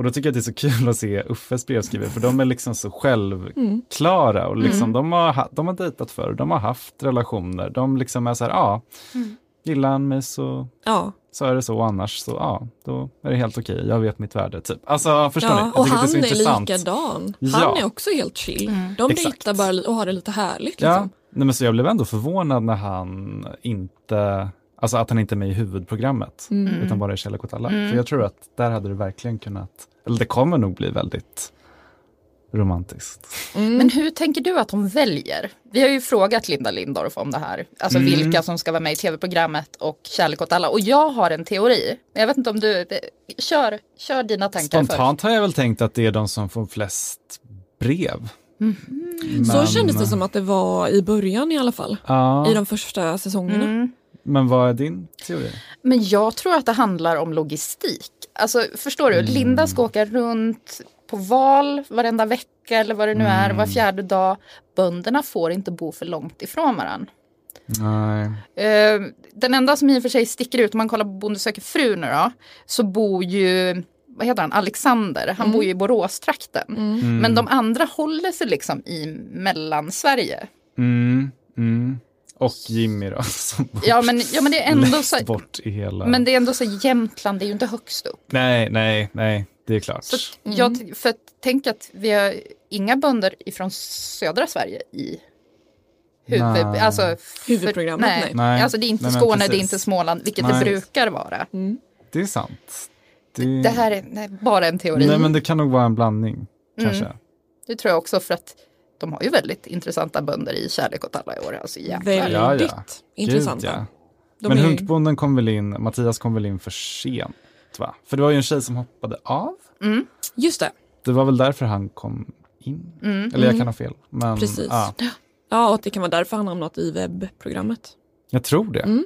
Och 0.00 0.04
då 0.04 0.10
tycker 0.10 0.28
jag 0.28 0.30
att 0.38 0.44
det 0.44 0.50
är 0.50 0.68
så 0.68 0.78
kul 0.78 0.88
att 0.88 0.96
se 0.96 1.22
Uffes 1.28 1.66
brevskrivare, 1.66 2.08
för 2.10 2.20
de 2.20 2.40
är 2.40 2.44
liksom 2.44 2.74
så 2.74 2.90
självklara 2.90 4.48
och 4.48 4.56
liksom 4.56 4.78
Mm. 4.82 4.92
de, 4.92 5.12
har, 5.12 5.32
ha- 5.32 5.48
de 5.52 5.66
har 5.66 5.74
dejtat 5.74 6.10
förr, 6.10 6.32
de 6.32 6.50
har 6.50 6.58
haft 6.58 6.94
relationer, 7.02 7.70
de 7.70 7.96
liksom 7.96 8.26
är 8.26 8.34
så 8.34 8.44
här, 8.44 8.50
ja, 8.50 8.82
Mm. 9.14 9.36
gillar 9.64 9.88
han 9.90 10.08
mig 10.08 10.22
så 10.22 10.68
Ja, 10.84 11.12
så 11.32 11.44
är 11.44 11.54
det 11.54 11.62
så, 11.62 11.82
annars 11.82 12.18
så 12.18 12.30
ja, 12.30 12.66
då 12.84 13.08
är 13.24 13.30
det 13.30 13.36
helt 13.36 13.58
okej, 13.58 13.84
jag 13.88 14.00
vet 14.00 14.18
mitt 14.18 14.36
värde 14.36 14.60
typ. 14.60 14.78
Alltså 14.90 15.30
förstår 15.30 15.54
ni? 15.54 15.60
ja. 15.60 15.70
Jag 15.74 15.78
och 15.80 15.86
han 15.86 16.04
är, 16.04 16.08
så 16.08 16.16
är 16.16 16.18
intressant. 16.18 16.68
likadan. 16.68 17.34
Ja. 17.38 17.58
Han 17.58 17.76
är 17.76 17.84
också 17.86 18.10
helt 18.10 18.36
chill. 18.36 18.68
Mm. 18.68 18.94
De 18.98 19.10
Exakt. 19.10 19.44
dejtar 19.44 19.54
bara 19.54 19.88
och 19.88 19.94
har 19.94 20.06
det 20.06 20.12
lite 20.12 20.30
härligt. 20.30 20.80
Ja, 20.80 20.88
Liksom. 20.90 21.10
nej, 21.32 21.44
men 21.46 21.54
så 21.54 21.64
jag 21.64 21.72
blev 21.74 21.86
ändå 21.86 22.04
förvånad 22.04 22.62
när 22.62 22.74
han 22.76 23.46
inte, 23.62 24.48
alltså 24.80 24.96
att 24.96 25.10
han 25.10 25.18
inte 25.18 25.34
är 25.34 25.36
med 25.36 25.48
i 25.48 25.52
huvudprogrammet, 25.52 26.48
Mm. 26.50 26.74
utan 26.74 26.98
bara 26.98 27.14
i 27.14 27.16
Kärlek 27.16 27.44
åt 27.44 27.54
alla. 27.54 27.68
Mm. 27.68 27.90
För 27.90 27.96
jag 27.96 28.06
tror 28.06 28.22
att 28.24 28.34
där 28.56 28.70
hade 28.70 28.88
det 28.88 28.94
verkligen 28.94 29.38
kunnat, 29.38 29.70
eller 30.06 30.18
det 30.18 30.24
kommer 30.24 30.58
nog 30.58 30.74
bli 30.74 30.90
väldigt 30.90 31.52
romantiskt. 32.52 33.26
Mm. 33.56 33.76
Men 33.76 33.90
hur 33.90 34.10
tänker 34.10 34.40
du 34.40 34.58
att 34.58 34.68
de 34.68 34.88
väljer? 34.88 35.50
Vi 35.72 35.80
har 35.80 35.88
ju 35.88 36.00
frågat 36.00 36.48
Linda 36.48 36.70
Lindorff 36.70 37.16
om 37.16 37.30
det 37.30 37.38
här. 37.38 37.64
Alltså 37.80 37.98
Mm. 37.98 38.10
vilka 38.10 38.42
som 38.42 38.58
ska 38.58 38.72
vara 38.72 38.80
med 38.80 38.92
i 38.92 38.96
tv-programmet 38.96 39.76
och 39.76 39.98
Kärlek 40.02 40.42
åt 40.42 40.52
alla. 40.52 40.68
Och 40.68 40.80
jag 40.80 41.08
har 41.10 41.30
en 41.30 41.44
teori. 41.44 41.96
Jag 42.14 42.26
vet 42.26 42.36
inte 42.36 42.50
om 42.50 42.60
du, 42.60 42.72
det, 42.84 43.00
kör, 43.38 43.78
kör 43.98 44.22
dina 44.22 44.48
tankar 44.48 44.84
Spontant 44.84 45.22
har 45.22 45.30
jag 45.30 45.40
väl 45.40 45.52
tänkt 45.52 45.82
att 45.82 45.94
det 45.94 46.06
är 46.06 46.12
de 46.12 46.28
som 46.28 46.48
får 46.48 46.66
flest 46.66 47.20
brev. 47.80 48.28
först. 48.58 49.50
Så 49.52 49.56
Men- 49.56 49.66
kändes 49.66 49.96
det 49.96 50.06
som 50.06 50.22
att 50.22 50.32
det 50.32 50.40
var 50.40 50.88
i 50.88 51.02
början 51.02 51.52
i 51.52 51.58
alla 51.58 51.72
fall. 51.72 51.96
Ja, 52.06 52.50
I 52.50 52.54
de 52.54 52.66
första 52.66 53.18
säsongerna. 53.18 53.88
Mm. 54.24 54.32
men 54.32 54.48
vad 54.48 54.68
är 54.68 54.74
din 54.74 55.08
teori? 55.26 55.50
Men 55.82 56.04
jag 56.08 56.36
tror 56.36 56.54
att 56.54 56.66
det 56.66 56.72
handlar 56.72 57.16
om 57.16 57.32
logistik. 57.32 58.10
Alltså 58.32 58.64
förstår 58.76 59.10
du, 59.10 59.18
Mm. 59.18 59.32
Linda 59.32 59.66
ska 59.66 59.82
åka 59.82 60.04
runt 60.04 60.80
på 61.10 61.16
val 61.16 61.82
varenda 61.88 62.24
vecka 62.26 62.46
eller 62.76 62.94
vad 62.94 63.08
det 63.08 63.14
nu 63.14 63.24
är, 63.24 63.44
Mm. 63.44 63.56
var 63.56 63.66
fjärde 63.66 64.02
dag. 64.02 64.36
Bönderna 64.76 65.22
får 65.22 65.50
inte 65.52 65.70
bo 65.70 65.92
för 65.92 66.06
långt 66.06 66.42
ifrån 66.42 66.76
varandra. 66.76 67.12
Nej. 67.66 68.24
Eh, 68.66 69.00
den 69.34 69.54
enda 69.54 69.76
som 69.76 69.90
i 69.90 69.98
och 69.98 70.02
för 70.02 70.08
sig 70.08 70.26
sticker 70.26 70.58
ut 70.58 70.74
om 70.74 70.78
man 70.78 70.88
kollar 70.88 71.04
på 71.04 71.10
Bonde 71.10 71.38
söker 71.38 71.62
fru 71.62 71.96
nu 71.96 72.06
då, 72.06 72.30
så 72.66 72.82
bor 72.82 73.24
ju, 73.24 73.82
vad 74.08 74.26
heter 74.26 74.42
han, 74.42 74.52
Alexander, 74.52 75.26
han 75.38 75.46
Mm. 75.46 75.52
bor 75.52 75.64
ju 75.64 75.70
i 75.70 75.74
Boråstrakten. 75.74 76.76
Mm. 76.76 77.18
Men 77.18 77.34
de 77.34 77.48
andra 77.48 77.84
håller 77.84 78.32
sig 78.32 78.46
liksom 78.46 78.80
i 78.86 79.06
Mellansverige. 79.32 80.46
Mm, 80.78 81.30
mm. 81.56 82.00
Och 82.40 82.52
Jimmy 82.68 83.10
då, 83.10 83.22
som 83.22 83.68
Ja 83.84 84.02
men, 84.02 84.22
ja, 84.32 84.40
men 84.40 84.52
det 84.52 84.62
är 84.62 84.72
ändå 84.72 85.02
så, 85.02 85.24
bort 85.24 85.60
i 85.62 85.70
hela... 85.70 86.06
men 86.06 86.24
det 86.24 86.32
är 86.32 86.36
ändå 86.36 86.54
så 86.54 86.64
Jämtland, 86.64 87.38
det 87.38 87.44
är 87.44 87.46
ju 87.46 87.52
inte 87.52 87.66
högst 87.66 88.06
upp. 88.06 88.20
Nej, 88.26 88.70
nej, 88.70 89.08
nej, 89.12 89.46
det 89.66 89.76
är 89.76 89.80
klart. 89.80 90.04
Så 90.04 90.16
att 90.16 90.56
jag, 90.56 90.92
för 90.96 91.08
att 91.08 91.16
tänk 91.42 91.66
att 91.66 91.90
vi 91.92 92.10
har 92.10 92.34
inga 92.70 92.96
bönder 92.96 93.34
ifrån 93.38 93.70
södra 93.70 94.46
Sverige 94.46 94.82
i 94.92 95.20
huvud, 96.26 96.66
Nej. 96.66 96.80
alltså, 96.80 97.02
för, 97.02 97.48
Huvudprogrammet, 97.48 98.08
nej. 98.08 98.20
nej. 98.20 98.34
Nej. 98.34 98.62
Alltså 98.62 98.78
det 98.78 98.86
är 98.86 98.88
inte 98.88 99.04
Nej, 99.04 99.12
Skåne, 99.12 99.48
det 99.48 99.56
är 99.56 99.60
inte 99.60 99.78
Småland, 99.78 100.22
vilket 100.24 100.44
Nej. 100.44 100.64
det 100.64 100.70
brukar 100.70 101.08
vara. 101.08 101.46
Det 102.12 102.20
är 102.20 102.26
sant. 102.26 102.90
Det 103.62 103.68
här 103.68 103.90
är 103.90 104.04
nej, 104.10 104.28
bara 104.28 104.66
en 104.66 104.78
teori. 104.78 105.06
Nej, 105.06 105.18
men 105.18 105.32
det 105.32 105.40
kan 105.40 105.56
nog 105.56 105.70
vara 105.70 105.84
en 105.84 105.94
blandning, 105.94 106.46
kanske. 106.80 107.04
Mm. 107.04 107.16
Det 107.66 107.76
tror 107.76 107.90
jag 107.90 107.98
också 107.98 108.20
för 108.20 108.34
att 108.34 108.54
de 109.00 109.12
har 109.12 109.22
ju 109.22 109.28
väldigt 109.28 109.66
intressanta 109.66 110.22
bönder 110.22 110.52
i 110.52 110.68
Kärlek 110.68 111.04
åt 111.04 111.16
alla 111.16 111.36
i 111.36 111.40
år. 111.40 111.58
Alltså 111.62 111.80
jäklar. 111.80 112.04
Väldigt 112.04 112.32
Ja, 112.32 112.54
ja. 112.60 112.74
intressanta. 113.14 113.66
Gud, 113.66 113.86
ja. 114.38 114.48
Men 114.48 114.58
är- 114.58 114.62
Hunkbonden 114.62 115.16
kom 115.16 115.36
väl 115.36 115.48
in, 115.48 115.82
Mattias 115.82 116.18
kom 116.18 116.34
väl 116.34 116.46
in 116.46 116.58
för 116.58 116.70
sent, 116.70 117.34
va? 117.78 117.94
För 118.06 118.16
det 118.16 118.22
var 118.22 118.30
ju 118.30 118.36
en 118.36 118.42
tjej 118.42 118.62
som 118.62 118.76
hoppade 118.76 119.16
av. 119.24 119.54
Mm. 119.82 120.06
Just 120.34 120.60
det, 120.60 120.70
Det 121.04 121.12
var 121.12 121.24
väl 121.24 121.36
därför 121.36 121.66
han 121.66 121.88
kom 121.88 122.32
in. 122.60 122.92
Mm. 123.02 123.30
Eller 123.34 123.46
jag 123.46 123.58
kan 123.58 123.66
ha 123.66 123.72
fel. 123.74 123.92
Men, 124.10 124.38
precis. 124.38 124.66
Ja, 124.70 124.94
Ja, 125.50 125.70
och 125.74 125.80
det 125.82 125.90
kan 125.90 126.00
vara 126.00 126.10
därför 126.10 126.36
han 126.36 126.48
hamnat 126.48 126.78
i 126.78 126.90
webbprogrammet. 126.90 127.90
jag 128.30 128.44
tror 128.44 128.72
det. 128.72 128.80
Mm. 128.80 129.04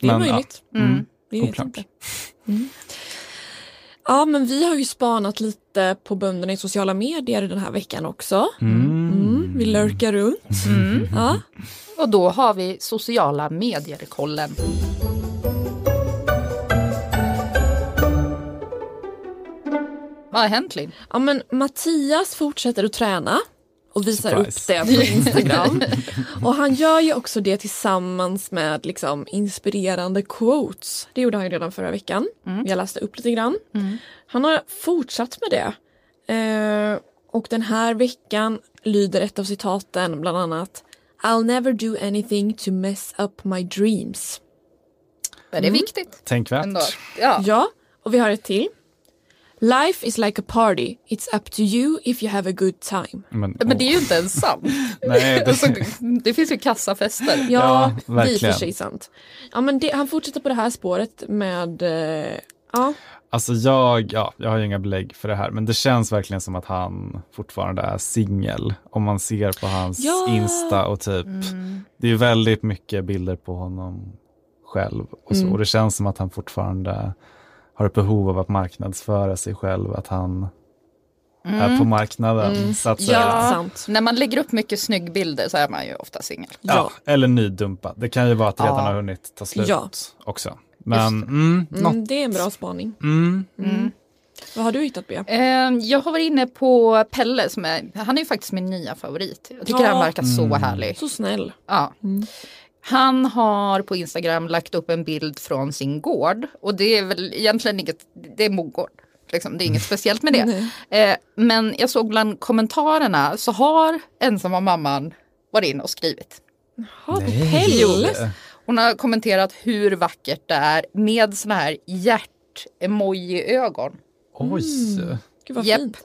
Det 0.00 0.06
är 0.08 0.18
Men, 0.18 0.26
ja. 0.28 0.32
möjligt. 0.32 0.62
Mm. 0.74 1.06
Vi 1.30 1.40
vet 1.40 1.50
Oklart. 1.50 1.66
inte. 1.66 1.84
Mm. 2.48 2.68
Ja, 4.08 4.24
men 4.24 4.46
vi 4.46 4.68
har 4.68 4.74
ju 4.74 4.84
spanat 4.84 5.40
lite 5.40 5.96
på 6.04 6.14
bönderna 6.14 6.52
i 6.52 6.56
sociala 6.56 6.94
medier 6.94 7.42
den 7.48 7.58
här 7.58 7.70
veckan 7.70 8.06
också. 8.06 8.46
Mm. 8.60 8.99
Mm, 9.50 9.58
vi 9.58 9.64
lurkar 9.64 10.12
runt. 10.12 10.64
Mm. 10.66 11.08
Ja. 11.14 11.40
Och 11.98 12.08
då 12.08 12.28
har 12.28 12.54
vi 12.54 12.76
sociala 12.80 13.50
medier-kollen. 13.50 14.50
Vad 20.32 20.40
har 20.42 20.48
hänt 20.48 20.76
Linn? 20.76 20.92
ja, 21.10 21.18
men 21.18 21.42
Mattias 21.52 22.34
fortsätter 22.34 22.84
att 22.84 22.92
träna 22.92 23.38
och 23.92 24.08
visar 24.08 24.30
Surprise. 24.30 24.72
upp 24.82 24.86
det 24.88 24.96
på 24.96 25.02
Instagram. 25.16 25.82
och 26.44 26.54
han 26.54 26.74
gör 26.74 27.00
ju 27.00 27.14
också 27.14 27.40
det 27.40 27.56
tillsammans 27.56 28.50
med 28.50 28.86
liksom 28.86 29.26
inspirerande 29.30 30.22
quotes. 30.22 31.08
Det 31.12 31.20
gjorde 31.20 31.36
han 31.36 31.44
ju 31.46 31.50
redan 31.52 31.72
förra 31.72 31.90
veckan. 31.90 32.28
Jag 32.64 32.76
läste 32.76 33.00
upp 33.00 33.16
lite 33.16 33.30
grann. 33.30 33.58
Han 34.26 34.44
har 34.44 34.60
fortsatt 34.84 35.38
med 35.40 35.50
det. 35.50 35.72
Eh, 36.34 36.98
och 37.32 37.46
den 37.50 37.62
här 37.62 37.94
veckan 37.94 38.58
lyder 38.82 39.20
ett 39.20 39.38
av 39.38 39.44
citaten 39.44 40.20
bland 40.20 40.38
annat 40.38 40.84
I'll 41.22 41.44
never 41.44 41.72
do 41.72 41.96
anything 42.02 42.54
to 42.54 42.70
mess 42.72 43.14
up 43.18 43.44
my 43.44 43.62
dreams. 43.64 44.40
Är 45.52 45.60
det 45.60 45.66
Mm. 45.68 45.72
viktigt? 45.72 46.24
Tänkvärt. 46.24 46.64
Ändå. 46.66 46.80
Ja. 47.20 47.40
Ja, 47.46 47.68
och 48.04 48.14
vi 48.14 48.18
har 48.18 48.30
ett 48.30 48.42
till. 48.42 48.68
Life 49.62 50.06
is 50.06 50.18
like 50.18 50.40
a 50.40 50.44
party. 50.46 50.96
It's 51.08 51.36
up 51.36 51.50
to 51.50 51.60
you 51.60 51.98
if 52.04 52.22
you 52.22 52.32
have 52.32 52.50
a 52.50 52.52
good 52.52 52.80
time. 52.80 53.22
Men, 53.28 53.56
Men 53.64 53.78
det 53.78 53.84
är 53.84 53.90
ju 53.90 53.98
inte 53.98 54.14
ens 54.14 54.32
sant. 54.40 54.62
Nej, 55.02 55.20
det- 55.38 55.46
alltså, 55.48 55.66
det 56.24 56.34
finns 56.34 56.52
ju 56.52 56.58
kassafester. 56.58 57.36
Ja, 57.36 57.46
Ja, 57.50 57.92
det 58.06 58.12
är 58.12 58.16
verkligen. 58.16 58.52
för 58.52 58.58
sig 58.58 58.72
sant. 58.72 59.10
Ja, 59.52 59.60
men 59.60 59.78
det, 59.78 59.90
han 59.94 60.08
fortsätter 60.08 60.40
på 60.40 60.48
det 60.48 60.54
här 60.54 60.70
spåret 60.70 61.24
med 61.28 61.82
eh, 61.82 62.34
ja, 62.72 62.92
Alltså 63.32 63.52
jag, 63.52 64.12
ja, 64.12 64.32
jag 64.36 64.50
har 64.50 64.56
ju 64.58 64.64
inga 64.66 64.78
belägg 64.78 65.16
för 65.16 65.28
det 65.28 65.34
här, 65.34 65.50
men 65.50 65.64
det 65.64 65.74
känns 65.74 66.12
verkligen 66.12 66.40
som 66.40 66.54
att 66.56 66.64
han 66.64 67.22
fortfarande 67.32 67.82
är 67.82 67.98
singel. 67.98 68.74
Om 68.90 69.02
man 69.02 69.18
ser 69.20 69.60
på 69.60 69.66
hans 69.66 69.98
Ja. 70.04 70.26
Insta 70.28 70.86
och 70.86 71.00
typ, 71.00 71.26
det 71.96 72.06
är 72.06 72.10
ju 72.10 72.16
väldigt 72.16 72.62
mycket 72.62 73.04
bilder 73.04 73.36
på 73.36 73.54
honom 73.54 74.12
själv. 74.66 75.04
Och, 75.26 75.36
så, 75.36 75.42
Mm. 75.42 75.52
och 75.52 75.58
det 75.58 75.64
känns 75.64 75.96
som 75.96 76.06
att 76.06 76.18
han 76.18 76.30
fortfarande 76.30 77.12
har 77.74 77.86
ett 77.86 77.94
behov 77.94 78.28
av 78.28 78.38
att 78.38 78.48
marknadsföra 78.48 79.36
sig 79.36 79.54
själv, 79.54 79.94
att 79.94 80.06
han 80.06 80.46
är 81.44 81.78
på 81.78 81.84
marknaden. 81.84 82.56
Mm. 82.56 82.74
Så 82.74 82.90
att. 82.90 83.00
Ja. 83.00 83.48
sant. 83.52 83.86
När 83.88 84.00
man 84.00 84.14
lägger 84.14 84.38
upp 84.38 84.52
mycket 84.52 84.80
snyggbilder 84.80 85.48
så 85.48 85.56
är 85.56 85.68
man 85.68 85.86
ju 85.86 85.94
ofta 85.94 86.22
singel. 86.22 86.50
Ja, 86.60 86.90
eller 87.06 87.28
nydumpad. 87.28 87.94
Det 87.96 88.08
kan 88.08 88.28
ju 88.28 88.34
vara 88.34 88.48
att 88.48 88.56
det 88.56 88.62
redan 88.64 88.76
Ja. 88.76 88.82
har 88.82 88.94
hunnit 88.94 89.32
ta 89.38 89.44
slut 89.44 89.68
Ja. 89.68 89.88
också. 90.24 90.58
Men 90.84 91.22
mm, 91.22 91.66
något, 91.70 91.92
mm, 91.92 92.04
det 92.04 92.14
är 92.14 92.24
en 92.24 92.30
bra 92.30 92.50
spaning. 92.50 92.92
mm, 93.02 93.44
Mm. 93.58 93.90
Vad 94.56 94.64
har 94.64 94.72
du 94.72 94.80
hittat 94.82 95.06
B? 95.06 95.14
Eh, 95.26 95.40
Jag 95.80 96.00
har 96.00 96.12
varit 96.12 96.26
inne 96.26 96.46
på 96.46 97.04
Pelle 97.10 97.48
som 97.48 97.64
är, 97.64 97.90
han 97.94 98.16
är 98.18 98.22
ju 98.22 98.26
faktiskt 98.26 98.52
min 98.52 98.66
nya 98.66 98.94
favorit. 98.94 99.50
Jag 99.58 99.66
tycker 99.66 99.80
Ja. 99.80 99.88
han 99.88 99.98
verkar 100.00 100.22
så 100.22 100.42
Mm. 100.44 100.62
härlig. 100.62 100.98
Så 100.98 101.08
snäll. 101.08 101.52
Ja. 101.68 101.92
Mm. 102.04 102.26
Han 102.82 103.24
har 103.26 103.82
på 103.82 103.96
Instagram 103.96 104.48
lagt 104.48 104.74
upp 104.74 104.90
en 104.90 105.04
bild 105.04 105.38
från 105.38 105.72
sin 105.72 106.00
gård 106.00 106.46
och 106.62 106.74
det 106.74 106.98
är 106.98 107.04
väl 107.04 107.34
egentligen 107.34 107.80
inget, 107.80 107.98
det 108.36 108.44
är 108.44 108.50
Mogård. 108.50 108.90
Liksom, 109.32 109.58
det 109.58 109.64
är 109.64 109.66
inget 109.66 109.82
speciellt 109.82 110.22
med 110.22 110.32
det. 110.32 110.68
Eh, 110.98 111.16
men 111.36 111.74
jag 111.78 111.90
såg 111.90 112.08
bland 112.08 112.40
kommentarerna 112.40 113.36
så 113.36 113.52
har 113.52 114.00
ensamma 114.20 114.60
mamman 114.60 115.14
varit 115.52 115.68
inne 115.68 115.82
och 115.82 115.90
skrivit. 115.90 116.40
Jaha, 117.06 117.20
Pelle. 117.20 118.30
Hon 118.70 118.78
har 118.78 118.94
kommenterat 118.94 119.52
hur 119.62 119.90
vackert 119.90 120.48
det 120.48 120.54
är 120.54 120.84
med 120.92 121.34
såna 121.34 121.54
här 121.54 121.76
hjärt-emoji-ögon. 121.86 123.96
Oj. 124.34 124.62
Gud 125.44 125.56
vad 125.56 125.64
Japp. 125.64 125.80
fint. 125.80 125.98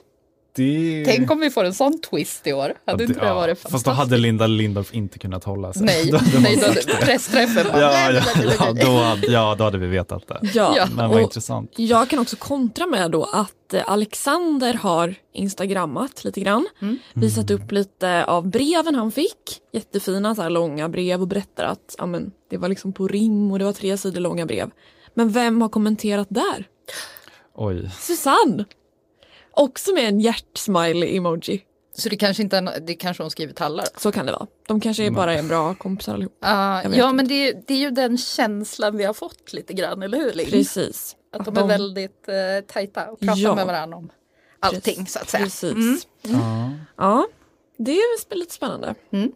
Det... 0.56 1.04
Tänk 1.06 1.30
om 1.30 1.40
vi 1.40 1.50
får 1.50 1.64
en 1.64 1.74
sån 1.74 2.00
twist 2.00 2.46
i 2.46 2.52
år. 2.52 2.74
Hade 2.86 3.04
inte 3.04 3.20
det 3.20 3.26
ja, 3.26 3.34
varit 3.34 3.58
Fast 3.58 3.72
då 3.72 3.78
fantastiskt? 3.78 3.98
hade 3.98 4.16
Linda 4.16 4.46
Lindorff 4.46 4.94
inte 4.94 5.18
kunnat 5.18 5.44
hålla 5.44 5.72
sig. 5.72 5.82
Nej, 5.82 6.06
Då 6.10 6.16
hade 6.16 6.40
nej 6.40 6.56
då, 6.56 6.72
det. 6.72 7.06
pressträffen 7.06 7.66
bara, 7.72 7.80
Ja, 7.80 8.12
ja, 8.12 8.22
ja, 8.58 8.72
då 8.72 8.98
hade, 8.98 9.26
ja, 9.26 9.54
då 9.58 9.64
hade 9.64 9.78
vi 9.78 9.86
vetat 9.86 10.28
det. 10.28 10.40
Ja, 10.54 10.88
Men 10.96 11.10
vad 11.10 11.20
intressant. 11.20 11.72
Jag 11.76 12.08
kan 12.08 12.18
också 12.18 12.36
kontra 12.36 12.86
med 12.86 13.10
då 13.10 13.24
att 13.24 13.74
eh, 13.74 13.82
Alexander 13.86 14.74
har 14.74 15.14
instagrammat 15.32 16.24
lite 16.24 16.40
grann. 16.40 16.66
Visat 17.14 17.50
upp 17.50 17.72
lite 17.72 18.24
av 18.24 18.48
breven 18.48 18.94
han 18.94 19.12
fick. 19.12 19.60
Jättefina 19.72 20.34
så 20.34 20.42
här 20.42 20.50
långa 20.50 20.88
brev 20.88 21.20
och 21.20 21.28
berättar 21.28 21.64
att 21.64 21.94
ja, 21.98 22.06
men, 22.06 22.30
det 22.50 22.56
var 22.56 22.68
liksom 22.68 22.92
på 22.92 23.08
rim 23.08 23.52
och 23.52 23.58
det 23.58 23.64
var 23.64 23.72
tre 23.72 23.96
sidor 23.96 24.20
långa 24.20 24.46
brev. 24.46 24.70
Men 25.14 25.30
vem 25.30 25.62
har 25.62 25.68
kommenterat 25.68 26.26
där? 26.30 26.68
Oj. 27.54 27.90
Susanne! 28.00 28.64
Också 29.56 29.92
med 29.94 30.08
en 30.08 30.20
hjärtsmiley-emoji. 30.20 31.60
Så 31.94 32.08
det 32.08 32.16
kanske 32.16 32.42
inte 32.42 32.56
är, 32.58 32.80
det 32.80 32.94
kanske 32.94 33.22
hon 33.22 33.30
skriver 33.30 33.52
tallar? 33.54 33.86
Så 33.96 34.12
kan 34.12 34.26
det 34.26 34.32
vara. 34.32 34.46
De 34.68 34.80
kanske 34.80 35.04
är 35.06 35.10
bara 35.10 35.34
är 35.34 35.42
bra 35.42 35.74
kompisar 35.74 36.14
allihop. 36.14 36.38
Ah, 36.40 36.82
Jag 36.82 36.90
vet 36.90 36.98
ja 36.98 37.04
inte. 37.04 37.16
men 37.16 37.28
det, 37.28 37.52
det 37.66 37.74
är 37.74 37.78
ju 37.78 37.90
den 37.90 38.18
känslan 38.18 38.96
vi 38.96 39.04
har 39.04 39.14
fått 39.14 39.52
lite 39.52 39.72
grann, 39.72 40.02
eller 40.02 40.18
hur 40.18 40.32
Linn? 40.32 40.50
Precis. 40.50 41.16
Att 41.32 41.44
de 41.44 41.56
är 41.56 41.66
väldigt 41.66 42.28
eh, 42.28 42.34
tajta 42.66 43.10
och 43.10 43.20
pratar 43.20 43.36
Ja. 43.40 43.54
med 43.54 43.66
varandra 43.66 43.96
om 43.98 44.10
allting 44.60 45.06
så 45.06 45.18
att 45.18 45.28
säga. 45.30 45.44
Precis. 45.44 45.72
Mm. 45.72 45.98
Ja. 46.22 46.70
Ja, 46.96 47.26
det 47.78 47.92
är 47.92 48.18
sp- 48.20 48.34
lite 48.34 48.54
spännande. 48.54 48.94
Mm. 49.12 49.32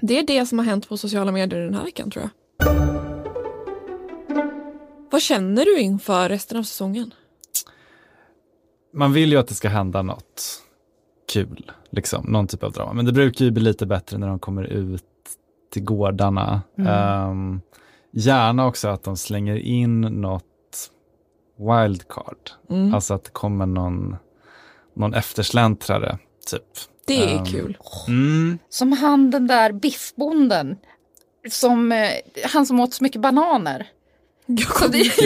Det 0.00 0.18
är 0.18 0.22
det 0.22 0.46
som 0.46 0.58
har 0.58 0.66
hänt 0.66 0.88
på 0.88 0.96
sociala 0.96 1.32
medier 1.32 1.60
den 1.60 1.74
här 1.74 1.84
veckan 1.84 2.10
tror 2.10 2.22
jag. 2.24 2.30
Vad 5.10 5.22
känner 5.22 5.64
du 5.64 5.78
inför 5.80 6.28
resten 6.28 6.58
av 6.58 6.62
säsongen? 6.62 7.14
Man 8.92 9.12
vill 9.12 9.32
ju 9.32 9.38
att 9.38 9.48
det 9.48 9.54
ska 9.54 9.68
hända 9.68 10.02
något 10.02 10.62
kul, 11.32 11.72
liksom, 11.90 12.24
någon 12.28 12.46
typ 12.46 12.62
av 12.62 12.72
drama. 12.72 12.92
Men 12.92 13.04
det 13.04 13.12
brukar 13.12 13.44
ju 13.44 13.50
bli 13.50 13.62
lite 13.62 13.86
bättre 13.86 14.18
när 14.18 14.28
de 14.28 14.38
kommer 14.38 14.64
ut 14.64 15.04
till 15.72 15.84
gårdarna. 15.84 16.62
Mm. 16.78 16.92
Ehm, 16.92 17.60
gärna 18.12 18.66
också 18.66 18.88
att 18.88 19.02
de 19.02 19.16
slänger 19.16 19.56
in 19.56 20.00
något 20.00 20.90
wildcard. 21.58 22.50
Mm. 22.70 22.94
Alltså 22.94 23.14
att 23.14 23.24
det 23.24 23.30
kommer 23.30 23.66
någon, 23.66 24.16
någon 24.94 25.14
eftersläntrare, 25.14 26.18
typ. 26.50 26.62
Det 27.06 27.32
är 27.34 27.38
Ehm, 27.38 27.44
kul. 27.44 27.78
Mm, 28.08 28.58
Som 28.68 28.92
han 28.92 29.30
den 29.30 29.46
där 29.46 29.72
biffbonden. 29.72 30.76
Som, 31.50 31.92
eh, 31.92 32.10
han 32.52 32.66
som 32.66 32.80
åt 32.80 32.94
så 32.94 33.04
mycket 33.04 33.20
bananer. 33.20 33.86
Så 34.78 34.88
det, 34.88 34.98
minns 34.98 35.18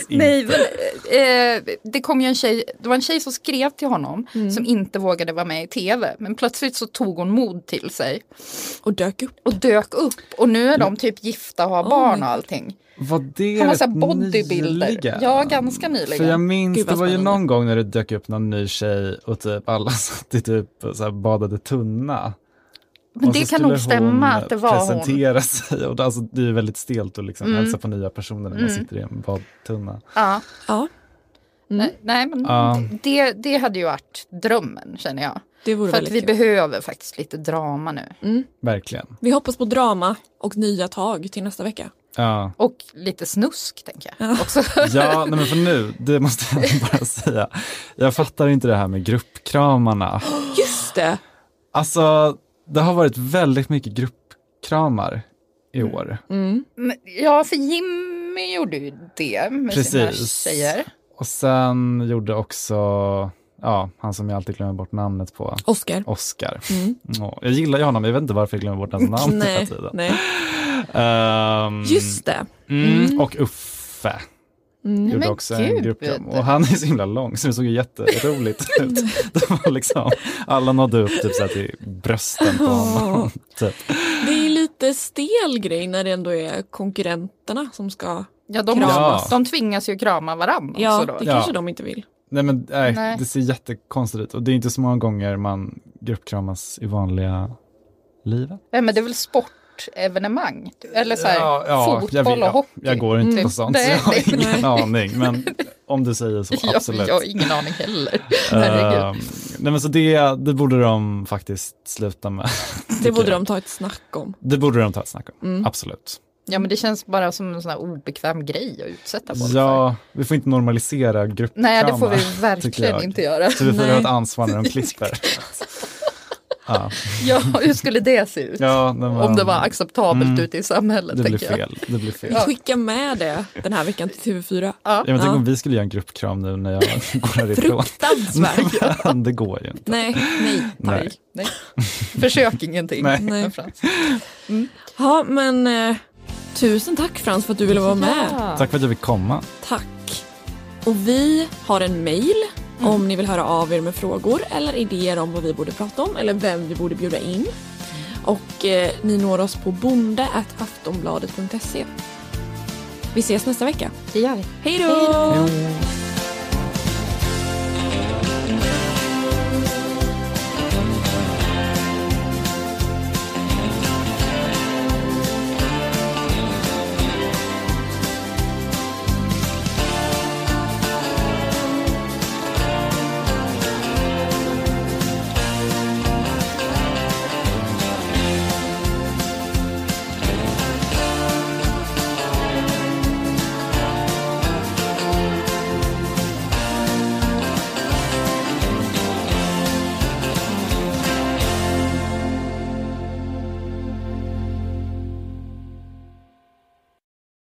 inte. 0.00 0.04
nej, 0.16 0.46
men, 0.46 0.60
eh, 0.60 1.62
det 1.92 2.00
kom 2.00 2.20
ju 2.20 2.26
en 2.26 2.34
tjej, 2.34 2.64
det 2.80 2.88
var 2.88 2.94
en 2.94 3.02
tjej 3.02 3.20
som 3.20 3.32
skrev 3.32 3.70
till 3.70 3.88
honom 3.88 4.26
som 4.54 4.66
inte 4.66 4.98
vågade 4.98 5.32
vara 5.32 5.44
med 5.44 5.64
i 5.64 5.66
tv. 5.66 6.16
Men 6.18 6.34
plötsligt 6.34 6.76
så 6.76 6.86
tog 6.86 7.16
hon 7.16 7.30
mod 7.30 7.66
till 7.66 7.90
sig. 7.90 8.22
Och 8.82 8.94
dök 8.94 9.22
upp. 9.22 9.40
Och 9.42 9.54
dök 9.54 9.94
upp. 9.94 10.14
Och 10.38 10.48
nu 10.48 10.68
är 10.68 10.78
de 10.78 10.96
typ 10.96 11.24
gifta 11.24 11.66
och 11.66 11.70
har 11.70 11.82
Oh 11.84 11.90
barn 11.90 12.22
och 12.22 12.28
allting. 12.28 12.76
Var 12.96 13.24
det 13.36 13.58
Han 13.58 13.68
var 13.68 14.00
bodybuilder. 14.00 14.88
nyligen? 14.88 15.18
Ja, 15.20 15.44
ganska 15.44 15.88
nyligen. 15.88 16.18
För 16.18 16.24
jag 16.24 16.40
minns, 16.40 16.76
Gud, 16.76 16.86
det 16.86 16.94
var 16.94 17.06
ju 17.06 17.18
någon 17.18 17.46
gång 17.46 17.66
när 17.66 17.76
det 17.76 17.82
dök 17.82 18.12
upp 18.12 18.28
någon 18.28 18.50
ny 18.50 18.68
tjej 18.68 19.18
och 19.24 19.40
typ 19.40 19.68
alla 19.68 19.90
satt 19.90 20.34
i 20.34 20.40
typ 20.40 20.68
så 20.94 21.02
här 21.02 21.10
badade 21.10 21.58
tunna. 21.58 22.34
Men 23.14 23.28
Och 23.28 23.34
det 23.34 23.50
kan 23.50 23.62
nog 23.62 23.78
stämma 23.80 24.10
hon 24.10 24.42
att 24.42 24.48
det 24.48 24.56
var 24.56 24.70
hon. 24.78 24.78
presentera 24.88 25.40
sig. 25.40 25.86
Och 25.86 25.96
det, 25.96 26.04
alltså, 26.04 26.20
det 26.20 26.40
är 26.40 26.46
ju 26.46 26.52
väldigt 26.52 26.76
stelt 26.76 27.18
att 27.18 27.24
liksom 27.24 27.46
Mm. 27.46 27.58
hälsa 27.58 27.78
på 27.78 27.88
nya 27.88 28.10
personer 28.10 28.40
när 28.40 28.50
man 28.50 28.58
Mm. 28.58 28.70
sitter 28.74 28.96
i 28.96 29.00
en 29.00 29.20
badtunna. 29.26 30.00
Ja. 30.14 30.40
Ja. 30.68 30.88
Nej, 31.68 31.98
nej, 32.02 32.26
men 32.26 32.44
Ja. 32.48 32.82
det, 33.02 33.32
det 33.32 33.56
hade 33.56 33.78
ju 33.78 33.84
varit 33.84 34.26
drömmen 34.42 34.96
känner 34.98 35.22
jag. 35.22 35.40
Det 35.64 35.74
vore 35.74 35.90
För 35.90 36.02
att 36.02 36.08
vi 36.10 36.20
kul. 36.20 36.26
behöver 36.26 36.80
faktiskt 36.80 37.18
lite 37.18 37.36
drama 37.36 37.92
nu. 37.92 38.02
Mm. 38.22 38.44
Verkligen. 38.62 39.06
Vi 39.20 39.30
hoppas 39.30 39.56
på 39.56 39.64
drama 39.64 40.16
och 40.40 40.56
nya 40.56 40.88
tag 40.88 41.28
till 41.32 41.42
nästa 41.44 41.62
vecka. 41.64 41.90
Ja. 42.16 42.52
Och 42.56 42.74
lite 42.94 43.26
snusk 43.26 43.84
tänker 43.84 44.14
jag 44.18 44.32
också. 44.32 44.62
Ja, 44.92 45.24
nej 45.28 45.38
men 45.38 45.46
för 45.46 45.56
nu, 45.56 45.92
det 45.98 46.20
måste 46.20 46.44
jag 46.54 46.64
bara 46.92 47.04
säga. 47.04 47.48
Jag 47.96 48.14
fattar 48.14 48.48
inte 48.48 48.68
det 48.68 48.76
här 48.76 48.88
med 48.88 49.04
gruppkramarna. 49.04 50.22
Just 50.58 50.94
det! 50.94 51.18
Alltså, 51.72 52.36
det 52.72 52.80
har 52.80 52.94
varit 52.94 53.18
väldigt 53.18 53.68
mycket 53.68 53.92
gruppkramar 53.92 55.22
i 55.74 55.82
år. 55.82 56.18
Mm. 56.30 56.64
Ja, 57.22 57.44
för 57.44 57.56
Jimmy 57.56 58.54
gjorde 58.54 58.76
ju 58.76 58.92
det 59.16 59.52
med 59.52 59.74
sina 59.86 60.06
Precis. 60.06 60.42
tjejer. 60.44 60.84
Och 61.18 61.26
sen 61.26 62.06
gjorde 62.10 62.34
också, 62.34 62.74
ja, 63.62 63.90
han 63.98 64.14
som 64.14 64.28
jag 64.30 64.36
alltid 64.36 64.56
glömmer 64.56 64.72
bort 64.72 64.92
namnet 64.92 65.34
på. 65.34 65.56
Oscar. 65.64 66.02
Oscar. 66.06 66.60
Mm. 66.70 66.94
Ja, 67.02 67.38
jag 67.42 67.52
gillar 67.52 67.78
ju 67.78 67.84
honom, 67.84 68.04
jag 68.04 68.12
vet 68.12 68.22
inte 68.22 68.34
varför 68.34 68.56
jag 68.56 68.60
glömmer 68.62 68.78
bort 68.78 68.92
hans 68.92 69.10
namn 69.10 69.42
hela 69.42 69.54
Nej, 69.54 69.66
tiden. 69.66 69.90
nej. 69.92 70.12
Ehm, 70.92 71.82
Just 71.82 72.24
det. 72.26 72.46
Mm, 72.68 73.04
Mm. 73.06 73.20
Och 73.20 73.36
Uffe. 73.40 74.12
Mm. 74.84 75.06
Gjorde 75.06 75.18
Men 75.18 75.28
också 75.28 75.56
gud. 75.56 75.66
en 75.76 75.82
gruppkram. 75.82 76.26
Och 76.26 76.44
han 76.44 76.62
är 76.62 76.66
så 76.66 76.86
himla 76.86 77.04
lång 77.04 77.36
så 77.36 77.46
det 77.46 77.52
såg 77.54 77.64
ju 77.64 77.70
jätteroligt 77.72 78.66
ut. 78.80 78.94
Det 79.32 79.50
var 79.50 79.70
liksom, 79.70 80.10
alla 80.46 80.72
nådde 80.72 81.02
upp 81.02 81.22
typ 81.22 81.34
så 81.34 81.42
här 81.42 81.48
till 81.48 81.74
brösten 81.86 82.58
på 82.58 82.64
honom. 82.64 83.30
Typ. 83.58 83.74
Det 84.26 84.32
är 84.32 84.48
lite 84.48 84.94
stel 84.94 85.58
grej 85.60 85.86
när 85.86 86.04
det 86.04 86.10
ändå 86.10 86.34
är 86.34 86.62
konkurrenterna 86.70 87.70
som 87.72 87.90
ska 87.90 88.24
Ja, 88.46 88.62
de, 88.62 88.80
Ja. 88.80 89.26
de 89.30 89.44
tvingas 89.44 89.88
ju 89.88 89.98
krama 89.98 90.36
varandra 90.36 90.74
Ja, 90.80 90.96
också 90.96 91.06
då. 91.06 91.18
det 91.18 91.24
Ja. 91.24 91.32
kanske 91.32 91.52
de 91.52 91.68
inte 91.68 91.82
vill. 91.82 92.04
Nej 92.30 92.42
men 92.42 92.66
nej, 92.70 92.92
Nej. 92.92 93.16
det 93.18 93.24
ser 93.24 93.40
jättekonstigt 93.40 94.22
ut 94.24 94.34
och 94.34 94.42
det 94.42 94.50
är 94.50 94.54
inte 94.54 94.70
så 94.70 94.80
många 94.80 94.96
gånger 94.96 95.36
man 95.36 95.80
gruppkramas 96.00 96.78
i 96.82 96.86
vanliga 96.86 97.50
livet. 98.24 98.60
Nej, 98.72 98.82
men 98.82 98.94
det 98.94 99.00
är 99.00 99.02
väl 99.02 99.14
sportevenemang? 99.80 100.70
Eller 100.94 101.16
så 101.16 101.26
här, 101.26 101.36
Ja, 101.38 101.64
ja, 101.68 102.00
fotboll 102.00 102.10
jag, 102.12 102.24
vet- 102.24 102.44
och 102.48 102.52
hockey? 102.52 102.70
Jag 102.82 102.98
går 102.98 103.20
inte 103.20 103.32
Mm. 103.32 103.44
på 103.44 103.50
sånt 103.50 103.72
Nej, 103.76 103.84
så 103.84 103.90
jag 103.92 103.98
har 103.98 104.12
nej. 104.12 104.24
ingen 104.34 104.64
aning. 104.64 105.18
Men 105.18 105.44
om 105.86 106.04
du 106.04 106.14
säger 106.14 106.42
så, 106.42 106.54
absolut. 106.76 107.08
jag 107.08 107.14
har 107.14 107.30
ingen 107.30 107.50
aning 107.52 107.72
heller. 107.72 108.14
Ehm, 108.52 109.16
nej 109.58 109.72
men 109.72 109.80
så 109.80 109.88
det, 109.88 110.18
det 110.38 110.54
borde 110.54 110.80
de 110.82 111.26
faktiskt 111.26 111.76
sluta 111.88 112.30
med. 112.30 112.48
Det 113.02 113.12
borde 113.12 113.30
jag. 113.30 113.40
de 113.40 113.46
ta 113.46 113.58
ett 113.58 113.68
snack 113.68 114.16
om. 114.16 114.34
Det 114.40 114.58
borde 114.58 114.80
de 114.80 114.92
ta 114.92 115.00
ett 115.02 115.08
snack 115.08 115.26
om, 115.42 115.48
Mm. 115.48 115.66
absolut. 115.66 116.16
Ja 116.44 116.58
men 116.58 116.68
det 116.68 116.76
känns 116.76 117.06
bara 117.06 117.32
som 117.32 117.54
en 117.54 117.62
sån 117.62 117.70
här 117.70 117.78
obekväm 117.78 118.44
grej 118.46 118.76
att 118.82 118.88
utsätta 118.88 119.34
folk 119.34 119.52
för. 119.52 119.58
Ja, 119.58 119.96
vi 120.12 120.24
får 120.24 120.34
inte 120.34 120.48
normalisera 120.48 121.26
gruppkramar. 121.26 121.68
Nej 121.70 121.84
det 121.84 121.98
får 121.98 122.08
vi 122.08 122.40
verkligen 122.40 122.90
jag. 122.94 123.04
inte 123.04 123.22
göra. 123.22 123.50
Så 123.50 123.64
vi 123.64 123.70
får 123.70 123.78
Nej. 123.78 123.90
ha 123.92 124.00
ett 124.00 124.06
ansvar 124.06 124.46
när 124.46 124.56
de 124.62 124.64
klipper. 124.68 125.10
ja. 126.66 126.90
Ja, 127.24 127.42
hur 127.60 127.74
skulle 127.74 128.00
det 128.00 128.28
se 128.30 128.40
ut? 128.40 128.60
Ja, 128.60 128.92
men- 128.92 129.10
Om 129.16 129.36
det 129.36 129.44
var 129.44 129.54
acceptabelt 129.60 130.24
Mm. 130.28 130.40
ute 130.40 130.58
i 130.58 130.62
samhället. 130.62 131.16
Det 131.16 131.22
blir 131.22 131.38
tänker 131.38 131.58
jag. 131.58 131.68
fel. 131.68 131.78
Det 131.86 131.98
blir 131.98 132.12
fel. 132.12 132.30
Vi 132.34 132.40
skickar 132.40 132.76
med 132.76 133.18
det 133.18 133.44
den 133.62 133.72
här 133.72 133.84
veckan 133.84 134.08
till 134.08 134.32
TV4. 134.32 134.62
Ja. 134.64 134.72
Ja, 134.82 135.04
men 135.06 135.20
tänk 135.20 135.32
om 135.34 135.44
vi 135.44 135.56
skulle 135.56 135.74
göra 135.74 135.82
en 135.82 135.88
gruppkram 135.88 136.42
nu 136.42 136.56
när 136.56 136.72
jag 136.72 136.82
går 137.12 137.28
härifrån. 137.36 137.82
Fruktansvärt. 137.84 139.04
Men 139.04 139.22
det 139.22 139.32
går 139.32 139.62
ju 139.64 139.70
inte. 139.70 139.90
Nej, 139.90 140.16
nej, 140.40 140.62
Nej. 140.76 141.10
Nej. 141.34 141.46
Försök 142.20 142.62
ingenting. 142.62 143.02
Nej. 143.02 143.18
Nej. 143.22 143.50
Frans. 143.50 143.80
Ja, 144.98 145.24
men 145.28 145.66
eh, 145.66 145.96
tusen 146.54 146.96
tack 146.96 147.18
Frans 147.18 147.44
för 147.44 147.52
att 147.52 147.58
du 147.58 147.66
ville 147.66 147.80
vara 147.80 147.94
med. 147.94 148.26
Ja. 148.38 148.54
Tack 148.58 148.70
för 148.70 148.76
att 148.76 148.82
jag 148.82 148.90
fick 148.90 149.00
komma. 149.00 149.42
Tack. 149.68 150.24
Och 150.84 151.08
vi 151.08 151.48
har 151.66 151.80
en 151.80 152.04
mail 152.04 152.34
om 152.84 153.08
ni 153.08 153.16
vill 153.16 153.26
höra 153.26 153.44
av 153.44 153.72
er 153.72 153.80
med 153.80 153.94
frågor 153.94 154.40
eller 154.50 154.76
idéer 154.76 155.18
om 155.18 155.32
vad 155.32 155.42
vi 155.42 155.52
borde 155.52 155.72
prata 155.72 156.02
om 156.02 156.16
eller 156.16 156.34
vem 156.34 156.68
vi 156.68 156.74
borde 156.74 156.94
bjuda 156.94 157.18
in. 157.18 157.46
Och 158.24 158.64
eh, 158.64 158.90
ni 159.02 159.18
når 159.18 159.38
oss 159.38 159.56
på 159.56 159.70
bonde.aftonbladet.se. 159.70 161.84
Vi 163.14 163.20
ses 163.20 163.46
nästa 163.46 163.64
vecka. 163.64 163.90
Det 164.12 164.20
gör 164.20 164.36
vi. 164.36 164.44
Hej 164.62 164.78
då! 164.78 166.01